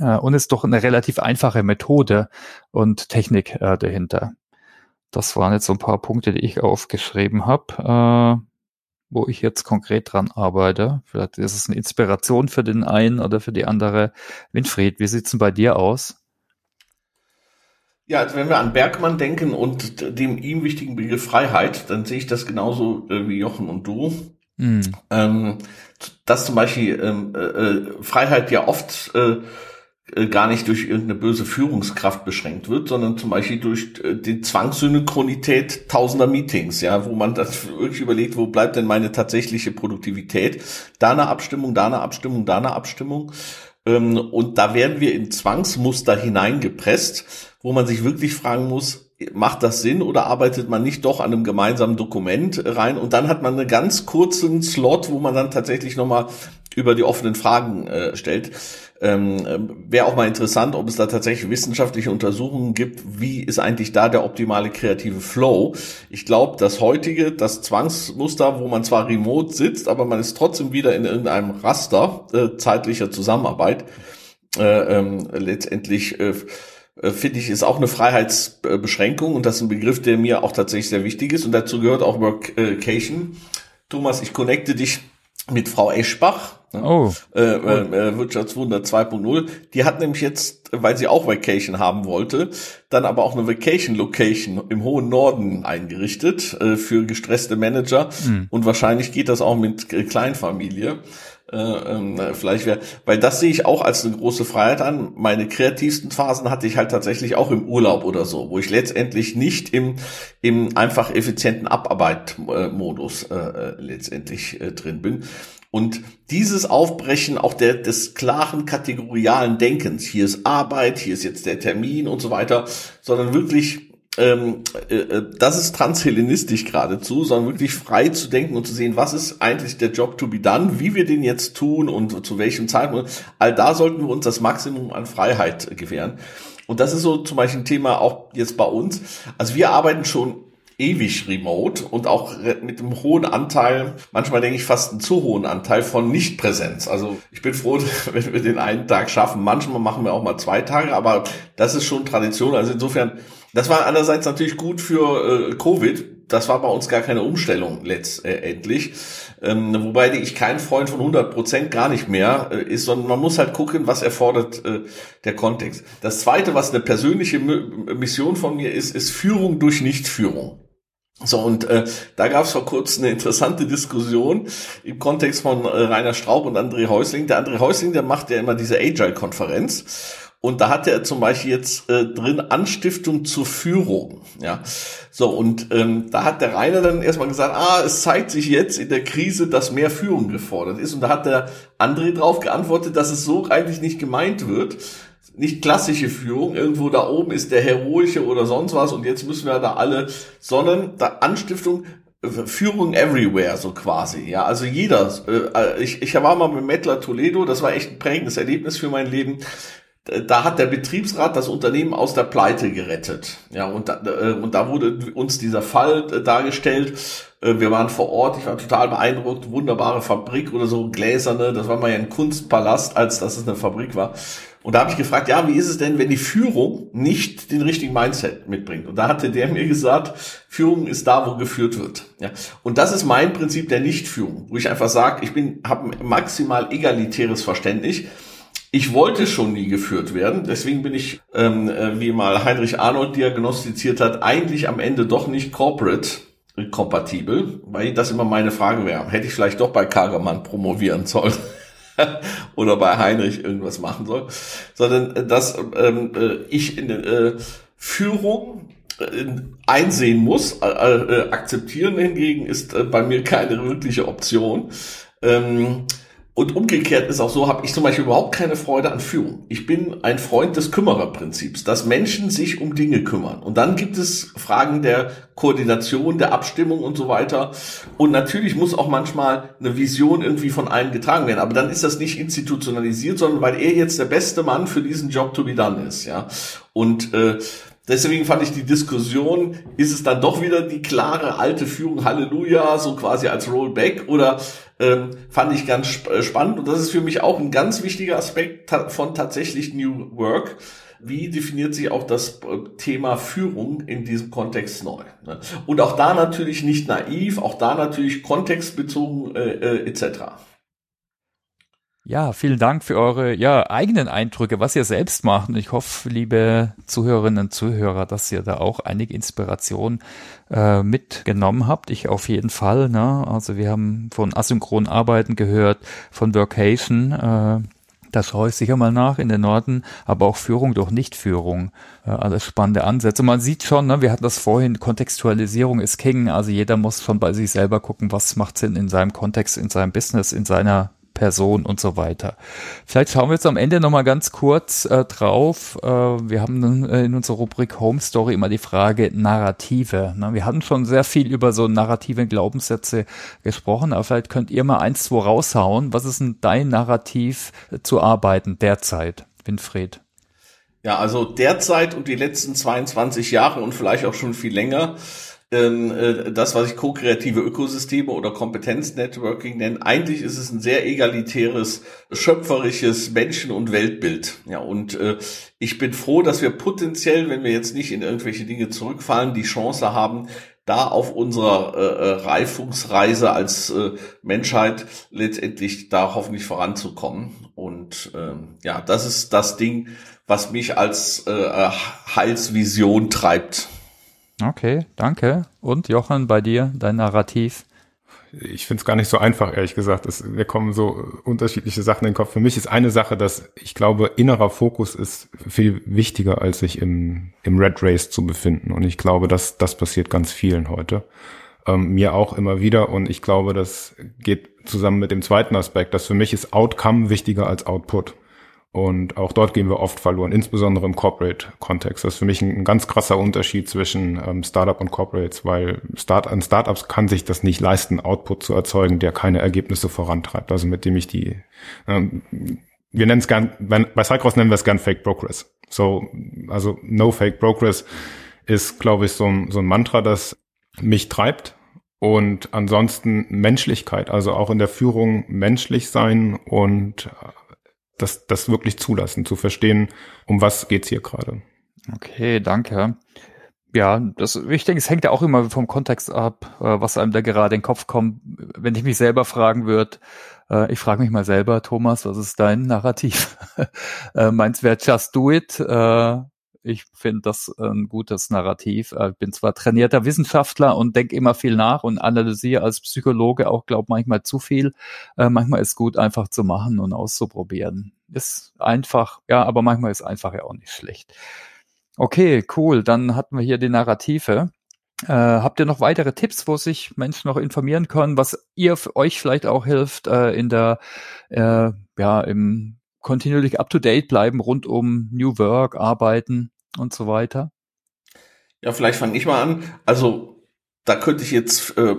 [0.00, 2.28] Äh, und ist doch eine relativ einfache Methode
[2.72, 4.32] und Technik äh, dahinter.
[5.12, 8.47] Das waren jetzt so ein paar Punkte, die ich aufgeschrieben habe, äh,
[9.10, 11.02] wo ich jetzt konkret dran arbeite.
[11.06, 14.12] Vielleicht ist es eine Inspiration für den einen oder für die andere.
[14.52, 16.16] Winfried, wie sieht's denn bei dir aus?
[18.06, 22.18] Ja, also wenn wir an Bergmann denken und dem ihm wichtigen Begriff Freiheit, dann sehe
[22.18, 24.14] ich das genauso äh, wie Jochen und du.
[24.56, 24.80] Mm.
[25.10, 25.58] Ähm,
[26.24, 29.36] dass zum Beispiel ähm, äh, äh Freiheit ja oft äh,
[30.30, 35.88] gar nicht durch irgendeine böse Führungskraft beschränkt wird, sondern zum Beispiel durch äh, die Zwangssynchronität
[35.88, 40.62] tausender Meetings, ja, wo man das wirklich überlegt, wo bleibt denn meine tatsächliche Produktivität?
[40.98, 43.32] Da eine Abstimmung, da eine Abstimmung, da eine Abstimmung.
[43.84, 47.24] Ähm, und da werden wir in Zwangsmuster hineingepresst,
[47.62, 51.32] wo man sich wirklich fragen muss, macht das Sinn oder arbeitet man nicht doch an
[51.32, 55.50] einem gemeinsamen Dokument rein und dann hat man einen ganz kurzen Slot, wo man dann
[55.50, 56.26] tatsächlich nochmal
[56.76, 58.52] über die offenen Fragen äh, stellt.
[59.00, 63.92] Ähm, Wäre auch mal interessant, ob es da tatsächlich wissenschaftliche Untersuchungen gibt, wie ist eigentlich
[63.92, 65.74] da der optimale kreative Flow.
[66.10, 70.72] Ich glaube, das heutige, das Zwangsmuster, wo man zwar remote sitzt, aber man ist trotzdem
[70.72, 73.84] wieder in irgendeinem Raster äh, zeitlicher Zusammenarbeit,
[74.58, 76.34] äh, ähm, letztendlich äh,
[77.00, 80.52] äh, finde ich, ist auch eine Freiheitsbeschränkung und das ist ein Begriff, der mir auch
[80.52, 83.36] tatsächlich sehr wichtig ist und dazu gehört auch Workation.
[83.88, 85.00] Thomas, ich connecte dich
[85.50, 86.82] mit Frau Eschbach, ne?
[86.82, 87.12] oh.
[87.34, 89.48] äh, äh, Wirtschaftswunder 2.0.
[89.74, 92.50] Die hat nämlich jetzt, weil sie auch Vacation haben wollte,
[92.88, 98.10] dann aber auch eine Vacation Location im hohen Norden eingerichtet äh, für gestresste Manager.
[98.26, 98.46] Mhm.
[98.50, 100.98] Und wahrscheinlich geht das auch mit Kleinfamilie.
[101.50, 105.12] Äh, ähm, vielleicht wäre, weil das sehe ich auch als eine große Freiheit an.
[105.16, 109.34] Meine kreativsten Phasen hatte ich halt tatsächlich auch im Urlaub oder so, wo ich letztendlich
[109.34, 109.96] nicht im,
[110.42, 115.24] im einfach effizienten Abarbeitmodus äh, äh, letztendlich äh, drin bin.
[115.78, 121.46] Und dieses Aufbrechen auch der, des klaren kategorialen Denkens, hier ist Arbeit, hier ist jetzt
[121.46, 122.64] der Termin und so weiter,
[123.00, 128.66] sondern wirklich ähm, äh, äh, das ist transhellenistisch geradezu, sondern wirklich frei zu denken und
[128.66, 131.88] zu sehen, was ist eigentlich der Job to be done, wie wir den jetzt tun
[131.88, 133.08] und zu welchem Zeitpunkt.
[133.38, 136.18] All da sollten wir uns das Maximum an Freiheit gewähren.
[136.66, 139.00] Und das ist so zum Beispiel ein Thema auch jetzt bei uns.
[139.38, 140.38] Also wir arbeiten schon
[140.78, 145.44] ewig remote und auch mit einem hohen Anteil, manchmal denke ich fast einen zu hohen
[145.44, 146.86] Anteil von Nichtpräsenz.
[146.86, 147.78] Also ich bin froh,
[148.12, 149.42] wenn wir den einen Tag schaffen.
[149.42, 151.24] Manchmal machen wir auch mal zwei Tage, aber
[151.56, 152.54] das ist schon Tradition.
[152.54, 153.18] Also insofern
[153.54, 156.04] das war andererseits natürlich gut für äh, Covid.
[156.28, 158.92] Das war bei uns gar keine Umstellung letztendlich.
[159.40, 163.18] Ähm, wobei ich kein Freund von 100 Prozent gar nicht mehr äh, ist, sondern man
[163.18, 164.82] muss halt gucken, was erfordert äh,
[165.24, 165.84] der Kontext.
[166.02, 170.67] Das zweite, was eine persönliche Mission von mir ist, ist Führung durch Nichtführung.
[171.24, 174.46] So, und äh, da gab es vor kurzem eine interessante Diskussion
[174.84, 177.26] im Kontext von äh, Rainer Straub und André Häusling.
[177.26, 179.84] Der André Häusling, der macht ja immer diese Agile-Konferenz.
[180.40, 184.20] Und da hat er zum Beispiel jetzt äh, drin Anstiftung zur Führung.
[184.40, 184.62] Ja,
[185.10, 188.78] so und ähm, da hat der Rainer dann erstmal gesagt, ah, es zeigt sich jetzt
[188.78, 190.94] in der Krise, dass mehr Führung gefordert ist.
[190.94, 191.48] Und da hat der
[191.80, 194.76] André drauf geantwortet, dass es so eigentlich nicht gemeint wird.
[195.34, 199.46] Nicht klassische Führung, irgendwo da oben ist der heroische oder sonst was und jetzt müssen
[199.46, 200.08] wir da alle,
[200.40, 201.84] sondern da Anstiftung
[202.46, 204.28] Führung everywhere, so quasi.
[204.28, 205.08] Ja, also jeder.
[205.28, 208.88] Äh, ich, ich war mal mit Mettler Toledo, das war echt ein prägendes Erlebnis für
[208.88, 209.38] mein Leben
[210.26, 213.36] da hat der Betriebsrat das Unternehmen aus der Pleite gerettet.
[213.50, 216.98] Ja, und da, äh, und da wurde uns dieser Fall äh, dargestellt.
[217.40, 221.76] Wir waren vor Ort, ich war total beeindruckt, wunderbare Fabrik oder so, gläserne, das war
[221.76, 224.14] mal ja ein Kunstpalast, als dass es eine Fabrik war.
[224.62, 227.62] Und da habe ich gefragt, ja, wie ist es denn, wenn die Führung nicht den
[227.62, 228.86] richtigen Mindset mitbringt?
[228.86, 232.06] Und da hatte der mir gesagt, Führung ist da, wo geführt wird.
[232.20, 232.30] Ja.
[232.62, 236.72] Und das ist mein Prinzip der Nichtführung, wo ich einfach sage, ich bin habe maximal
[236.72, 238.02] egalitäres Verständnis
[238.70, 243.16] ich wollte schon nie geführt werden, deswegen bin ich, ähm, äh, wie mal Heinrich Arnold
[243.16, 246.08] diagnostiziert hat, eigentlich am Ende doch nicht corporate
[246.70, 249.10] kompatibel, weil das immer meine Frage wäre.
[249.10, 251.32] Hätte ich vielleicht doch bei Kagermann promovieren sollen
[252.56, 254.26] oder bei Heinrich irgendwas machen soll,
[254.74, 257.32] sondern äh, dass ähm, äh, ich in äh,
[257.76, 258.68] Führung
[258.98, 259.24] äh,
[259.66, 264.70] einsehen muss, äh, äh, akzeptieren hingegen ist bei mir keine wirkliche Option.
[265.22, 265.84] Ähm,
[266.38, 269.44] und umgekehrt ist auch so, habe ich zum Beispiel überhaupt keine Freude an Führung.
[269.48, 273.42] Ich bin ein Freund des Kümmererprinzips, dass Menschen sich um Dinge kümmern.
[273.42, 277.50] Und dann gibt es Fragen der Koordination, der Abstimmung und so weiter.
[277.96, 281.40] Und natürlich muss auch manchmal eine Vision irgendwie von einem getragen werden.
[281.40, 285.10] Aber dann ist das nicht institutionalisiert, sondern weil er jetzt der beste Mann für diesen
[285.10, 286.04] Job to be done ist.
[286.04, 286.28] Ja.
[286.72, 287.38] Und äh,
[287.88, 292.78] Deswegen fand ich die Diskussion, ist es dann doch wieder die klare alte Führung Halleluja,
[292.78, 294.38] so quasi als Rollback oder
[294.78, 297.82] ähm, fand ich ganz sp äh, spannend und das ist für mich auch ein ganz
[297.82, 300.58] wichtiger Aspekt von tatsächlich New Work.
[301.00, 305.04] Wie definiert sich auch das äh, Thema Führung in diesem Kontext neu?
[305.24, 305.40] Ne?
[305.66, 310.02] Und auch da natürlich nicht naiv, auch da natürlich kontextbezogen äh, äh, etc.
[312.08, 315.50] Ja, vielen Dank für eure ja, eigenen Eindrücke, was ihr selbst macht.
[315.50, 319.98] Und ich hoffe, liebe Zuhörerinnen und Zuhörer, dass ihr da auch einige Inspiration
[320.50, 321.90] äh, mitgenommen habt.
[321.90, 322.88] Ich auf jeden Fall.
[322.88, 323.26] Ne?
[323.28, 325.80] Also wir haben von asynchron Arbeiten gehört,
[326.10, 327.12] von Workation.
[327.12, 327.60] Äh,
[328.10, 331.72] da schaue ich sicher mal nach in den Norden, aber auch Führung durch Nichtführung.
[332.06, 333.22] Äh, alles spannende Ansätze.
[333.22, 336.30] Man sieht schon, ne, wir hatten das vorhin, Kontextualisierung ist King.
[336.30, 339.68] Also jeder muss schon bei sich selber gucken, was macht Sinn in seinem Kontext, in
[339.68, 340.88] seinem Business, in seiner
[341.18, 342.36] Person und so weiter.
[342.86, 345.76] Vielleicht schauen wir jetzt am Ende nochmal ganz kurz äh, drauf.
[345.82, 350.14] Äh, wir haben äh, in unserer Rubrik Home Story immer die Frage Narrative.
[350.16, 350.32] Ne?
[350.32, 353.04] Wir hatten schon sehr viel über so narrative Glaubenssätze
[353.42, 355.92] gesprochen, aber vielleicht könnt ihr mal eins, zwei raushauen.
[355.92, 360.00] Was ist denn dein Narrativ äh, zu arbeiten derzeit, Winfried?
[360.84, 364.94] Ja, also derzeit und die letzten 22 Jahre und vielleicht auch schon viel länger
[365.50, 369.80] ähm, äh, das, was ich ko-kreative Ökosysteme oder Kompetenznetworking nenne.
[369.82, 374.40] Eigentlich ist es ein sehr egalitäres, schöpferisches Menschen- und Weltbild.
[374.46, 375.16] Ja, und äh,
[375.58, 379.42] ich bin froh, dass wir potenziell, wenn wir jetzt nicht in irgendwelche Dinge zurückfallen, die
[379.42, 380.28] Chance haben,
[380.66, 383.92] da auf unserer äh, äh Reifungsreise als äh,
[384.22, 387.34] Menschheit letztendlich da hoffentlich voranzukommen.
[387.54, 389.88] Und ähm, ja, das ist das Ding,
[390.26, 391.70] was mich als äh, äh
[392.14, 393.68] Heilsvision treibt.
[394.42, 395.46] Okay, danke.
[395.60, 397.64] Und Jochen, bei dir, dein Narrativ?
[398.30, 400.06] Ich finde es gar nicht so einfach, ehrlich gesagt.
[400.06, 402.32] Es, mir kommen so unterschiedliche Sachen in den Kopf.
[402.32, 406.80] Für mich ist eine Sache, dass ich glaube, innerer Fokus ist viel wichtiger, als sich
[406.80, 408.70] im, im Red Race zu befinden.
[408.72, 411.04] Und ich glaube, dass das passiert ganz vielen heute.
[411.66, 412.90] Ähm, mir auch immer wieder.
[412.90, 417.08] Und ich glaube, das geht zusammen mit dem zweiten Aspekt, dass für mich ist Outcome
[417.08, 418.14] wichtiger als Output.
[418.78, 422.04] Und auch dort gehen wir oft verloren, insbesondere im Corporate-Kontext.
[422.04, 426.28] Das ist für mich ein, ganz krasser Unterschied zwischen ähm, Startup und Corporates, weil Start
[426.28, 430.52] an Startups kann sich das nicht leisten, Output zu erzeugen, der keine Ergebnisse vorantreibt.
[430.52, 431.40] Also mit dem ich die,
[431.88, 432.22] ähm,
[432.92, 435.52] wir nennen es gern, bei Cycross nennen wir es gern Fake Progress.
[435.68, 436.06] So,
[436.46, 437.84] also No Fake Progress
[438.46, 440.38] ist, glaube ich, so ein, so ein Mantra, das
[440.80, 441.56] mich treibt.
[441.98, 447.10] Und ansonsten Menschlichkeit, also auch in der Führung menschlich sein und
[447.98, 449.88] das, das wirklich zulassen, zu verstehen,
[450.26, 451.42] um was geht's hier gerade.
[451.94, 452.96] Okay, danke.
[453.74, 457.12] Ja, das, ich denke, es hängt ja auch immer vom Kontext ab, äh, was einem
[457.12, 458.20] da gerade in den Kopf kommt.
[458.56, 459.98] Wenn ich mich selber fragen würde,
[460.50, 463.36] äh, ich frage mich mal selber, Thomas, was ist dein Narrativ?
[464.14, 465.60] äh, meins wäre Just Do It.
[466.68, 468.92] Äh, ich finde das ein gutes Narrativ.
[468.92, 473.66] Ich bin zwar trainierter Wissenschaftler und denke immer viel nach und analysiere als Psychologe auch,
[473.66, 474.74] glaube manchmal zu viel.
[475.16, 477.92] Äh, manchmal ist gut, einfach zu machen und auszuprobieren.
[478.12, 481.14] Ist einfach, ja, aber manchmal ist einfach ja auch nicht schlecht.
[481.96, 482.84] Okay, cool.
[482.84, 484.50] Dann hatten wir hier die Narrative.
[485.04, 489.20] Äh, habt ihr noch weitere Tipps, wo sich Menschen noch informieren können, was ihr euch
[489.20, 490.80] vielleicht auch hilft äh, in der
[491.28, 497.50] äh, ja im kontinuierlich up-to-date bleiben rund um New Work, Arbeiten und so weiter?
[498.60, 499.62] Ja, vielleicht fange ich mal an.
[499.86, 500.38] Also
[500.88, 501.96] da könnte ich jetzt äh,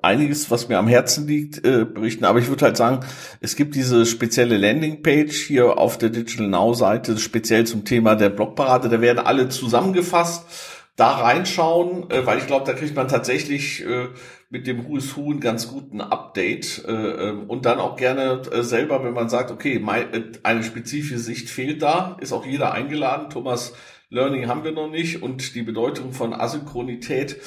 [0.00, 2.24] einiges, was mir am Herzen liegt, äh, berichten.
[2.24, 3.00] Aber ich würde halt sagen,
[3.40, 8.30] es gibt diese spezielle Landingpage hier auf der Digital Now Seite, speziell zum Thema der
[8.30, 8.88] Blogparade.
[8.88, 10.46] Da werden alle zusammengefasst.
[10.96, 14.08] Da reinschauen, äh, weil ich glaube, da kriegt man tatsächlich äh,
[14.48, 18.42] mit dem Who is Who einen ganz guten Update äh, ähm, und dann auch gerne
[18.52, 22.44] äh, selber, wenn man sagt, okay, mein, äh, eine spezifische Sicht fehlt da, ist auch
[22.44, 23.30] jeder eingeladen.
[23.30, 23.72] Thomas
[24.10, 27.40] Learning haben wir noch nicht und die Bedeutung von Asynchronität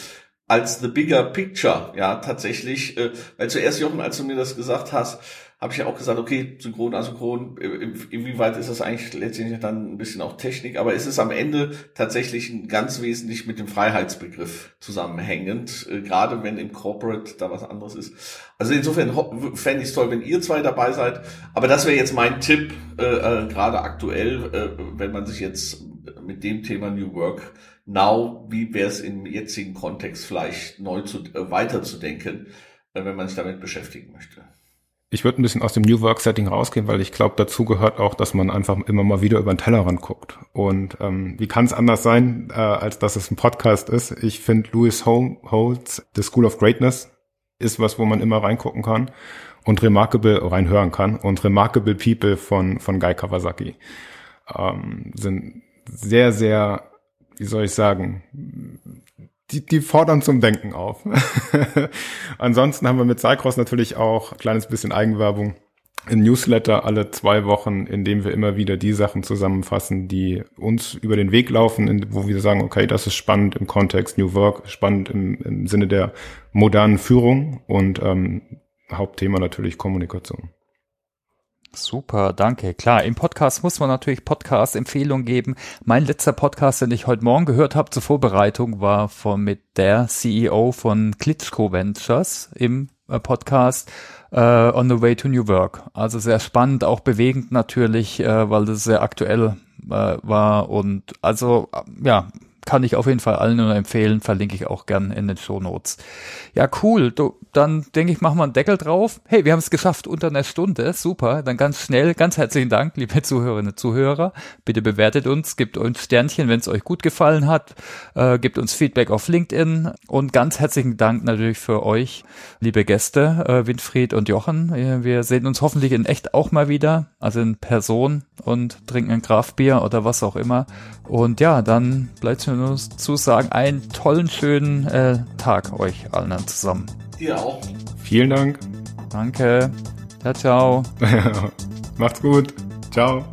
[0.48, 4.92] als the bigger picture, ja, tatsächlich, äh, weil zuerst Jochen, als du mir das gesagt
[4.94, 5.22] hast,
[5.60, 7.58] habe ich ja auch gesagt, okay, synchron, asynchron,
[8.12, 11.72] inwieweit ist das eigentlich letztendlich dann ein bisschen auch Technik, aber es ist am Ende
[11.96, 17.96] tatsächlich ganz wesentlich mit dem Freiheitsbegriff zusammenhängend, äh, gerade wenn im Corporate da was anderes
[17.96, 18.14] ist.
[18.58, 21.22] Also insofern fände ich es toll, wenn ihr zwei dabei seid,
[21.54, 25.86] aber das wäre jetzt mein Tipp, äh, äh, gerade aktuell, äh, wenn man sich jetzt
[26.26, 27.54] mit dem Thema New Work
[27.86, 32.48] Now, wie wäre es im jetzigen Kontext vielleicht neu zu, äh, weiterzudenken,
[32.94, 34.44] äh, wenn man sich damit beschäftigen möchte
[35.14, 38.00] ich würde ein bisschen aus dem New Work Setting rausgehen, weil ich glaube, dazu gehört
[38.00, 40.40] auch, dass man einfach immer mal wieder über den Tellerrand guckt.
[40.54, 44.12] Und ähm, wie kann es anders sein, äh, als dass es ein Podcast ist?
[44.24, 47.12] Ich finde Louis Holtz, The School of Greatness,
[47.60, 49.12] ist was, wo man immer reingucken kann
[49.66, 51.18] und Remarkable reinhören kann.
[51.18, 53.76] Und Remarkable People von, von Guy Kawasaki
[54.58, 56.92] ähm, sind sehr, sehr,
[57.38, 58.24] wie soll ich sagen,
[59.52, 61.08] die, die fordern zum Denken auf.
[62.38, 65.56] Ansonsten haben wir mit Cycross natürlich auch ein kleines bisschen Eigenwerbung.
[66.06, 70.96] Ein Newsletter alle zwei Wochen, in dem wir immer wieder die Sachen zusammenfassen, die uns
[70.96, 74.68] über den Weg laufen, wo wir sagen, okay, das ist spannend im Kontext New Work,
[74.68, 76.12] spannend im, im Sinne der
[76.52, 78.42] modernen Führung und ähm,
[78.92, 80.50] Hauptthema natürlich Kommunikation.
[81.76, 82.76] Super, danke.
[82.76, 85.56] Klar, im Podcast muss man natürlich Podcast-Empfehlungen geben.
[85.84, 90.08] Mein letzter Podcast, den ich heute Morgen gehört habe zur Vorbereitung, war von mit der
[90.08, 93.92] CEO von Klitschko Ventures im äh, Podcast
[94.32, 94.38] uh,
[94.76, 95.84] On the Way to New Work.
[95.94, 101.70] Also sehr spannend, auch bewegend natürlich, uh, weil das sehr aktuell uh, war und also
[102.04, 102.28] ja,
[102.66, 105.60] kann ich auf jeden Fall allen nur empfehlen, verlinke ich auch gern in den Show
[105.60, 105.98] Notes.
[106.54, 107.12] Ja, cool.
[107.12, 109.22] Du, dann denke ich, machen wir einen Deckel drauf.
[109.26, 110.94] Hey, wir haben es geschafft unter einer Stunde.
[110.94, 111.44] Super.
[111.44, 114.34] Dann ganz schnell, ganz herzlichen Dank, liebe Zuhörerinnen und Zuhörer.
[114.66, 117.76] Bitte bewertet uns, gebt uns Sternchen, wenn es euch gut gefallen hat.
[118.16, 122.24] Äh, gebt uns Feedback auf LinkedIn und ganz herzlichen Dank natürlich für euch,
[122.60, 124.74] liebe Gäste, äh, Winfried und Jochen.
[125.04, 129.22] Wir sehen uns hoffentlich in echt auch mal wieder, also in Person und trinken ein
[129.22, 130.66] Kraftbier oder was auch immer.
[131.08, 136.48] Und ja, dann bleibt mir nur zu sagen, einen tollen, schönen äh, Tag euch allen
[136.48, 136.86] zusammen.
[137.20, 137.62] Dir auch.
[138.02, 138.60] Vielen Dank.
[139.10, 139.70] Danke.
[140.22, 140.84] Ciao, ciao.
[141.98, 142.54] Macht's gut.
[142.92, 143.26] Ciao.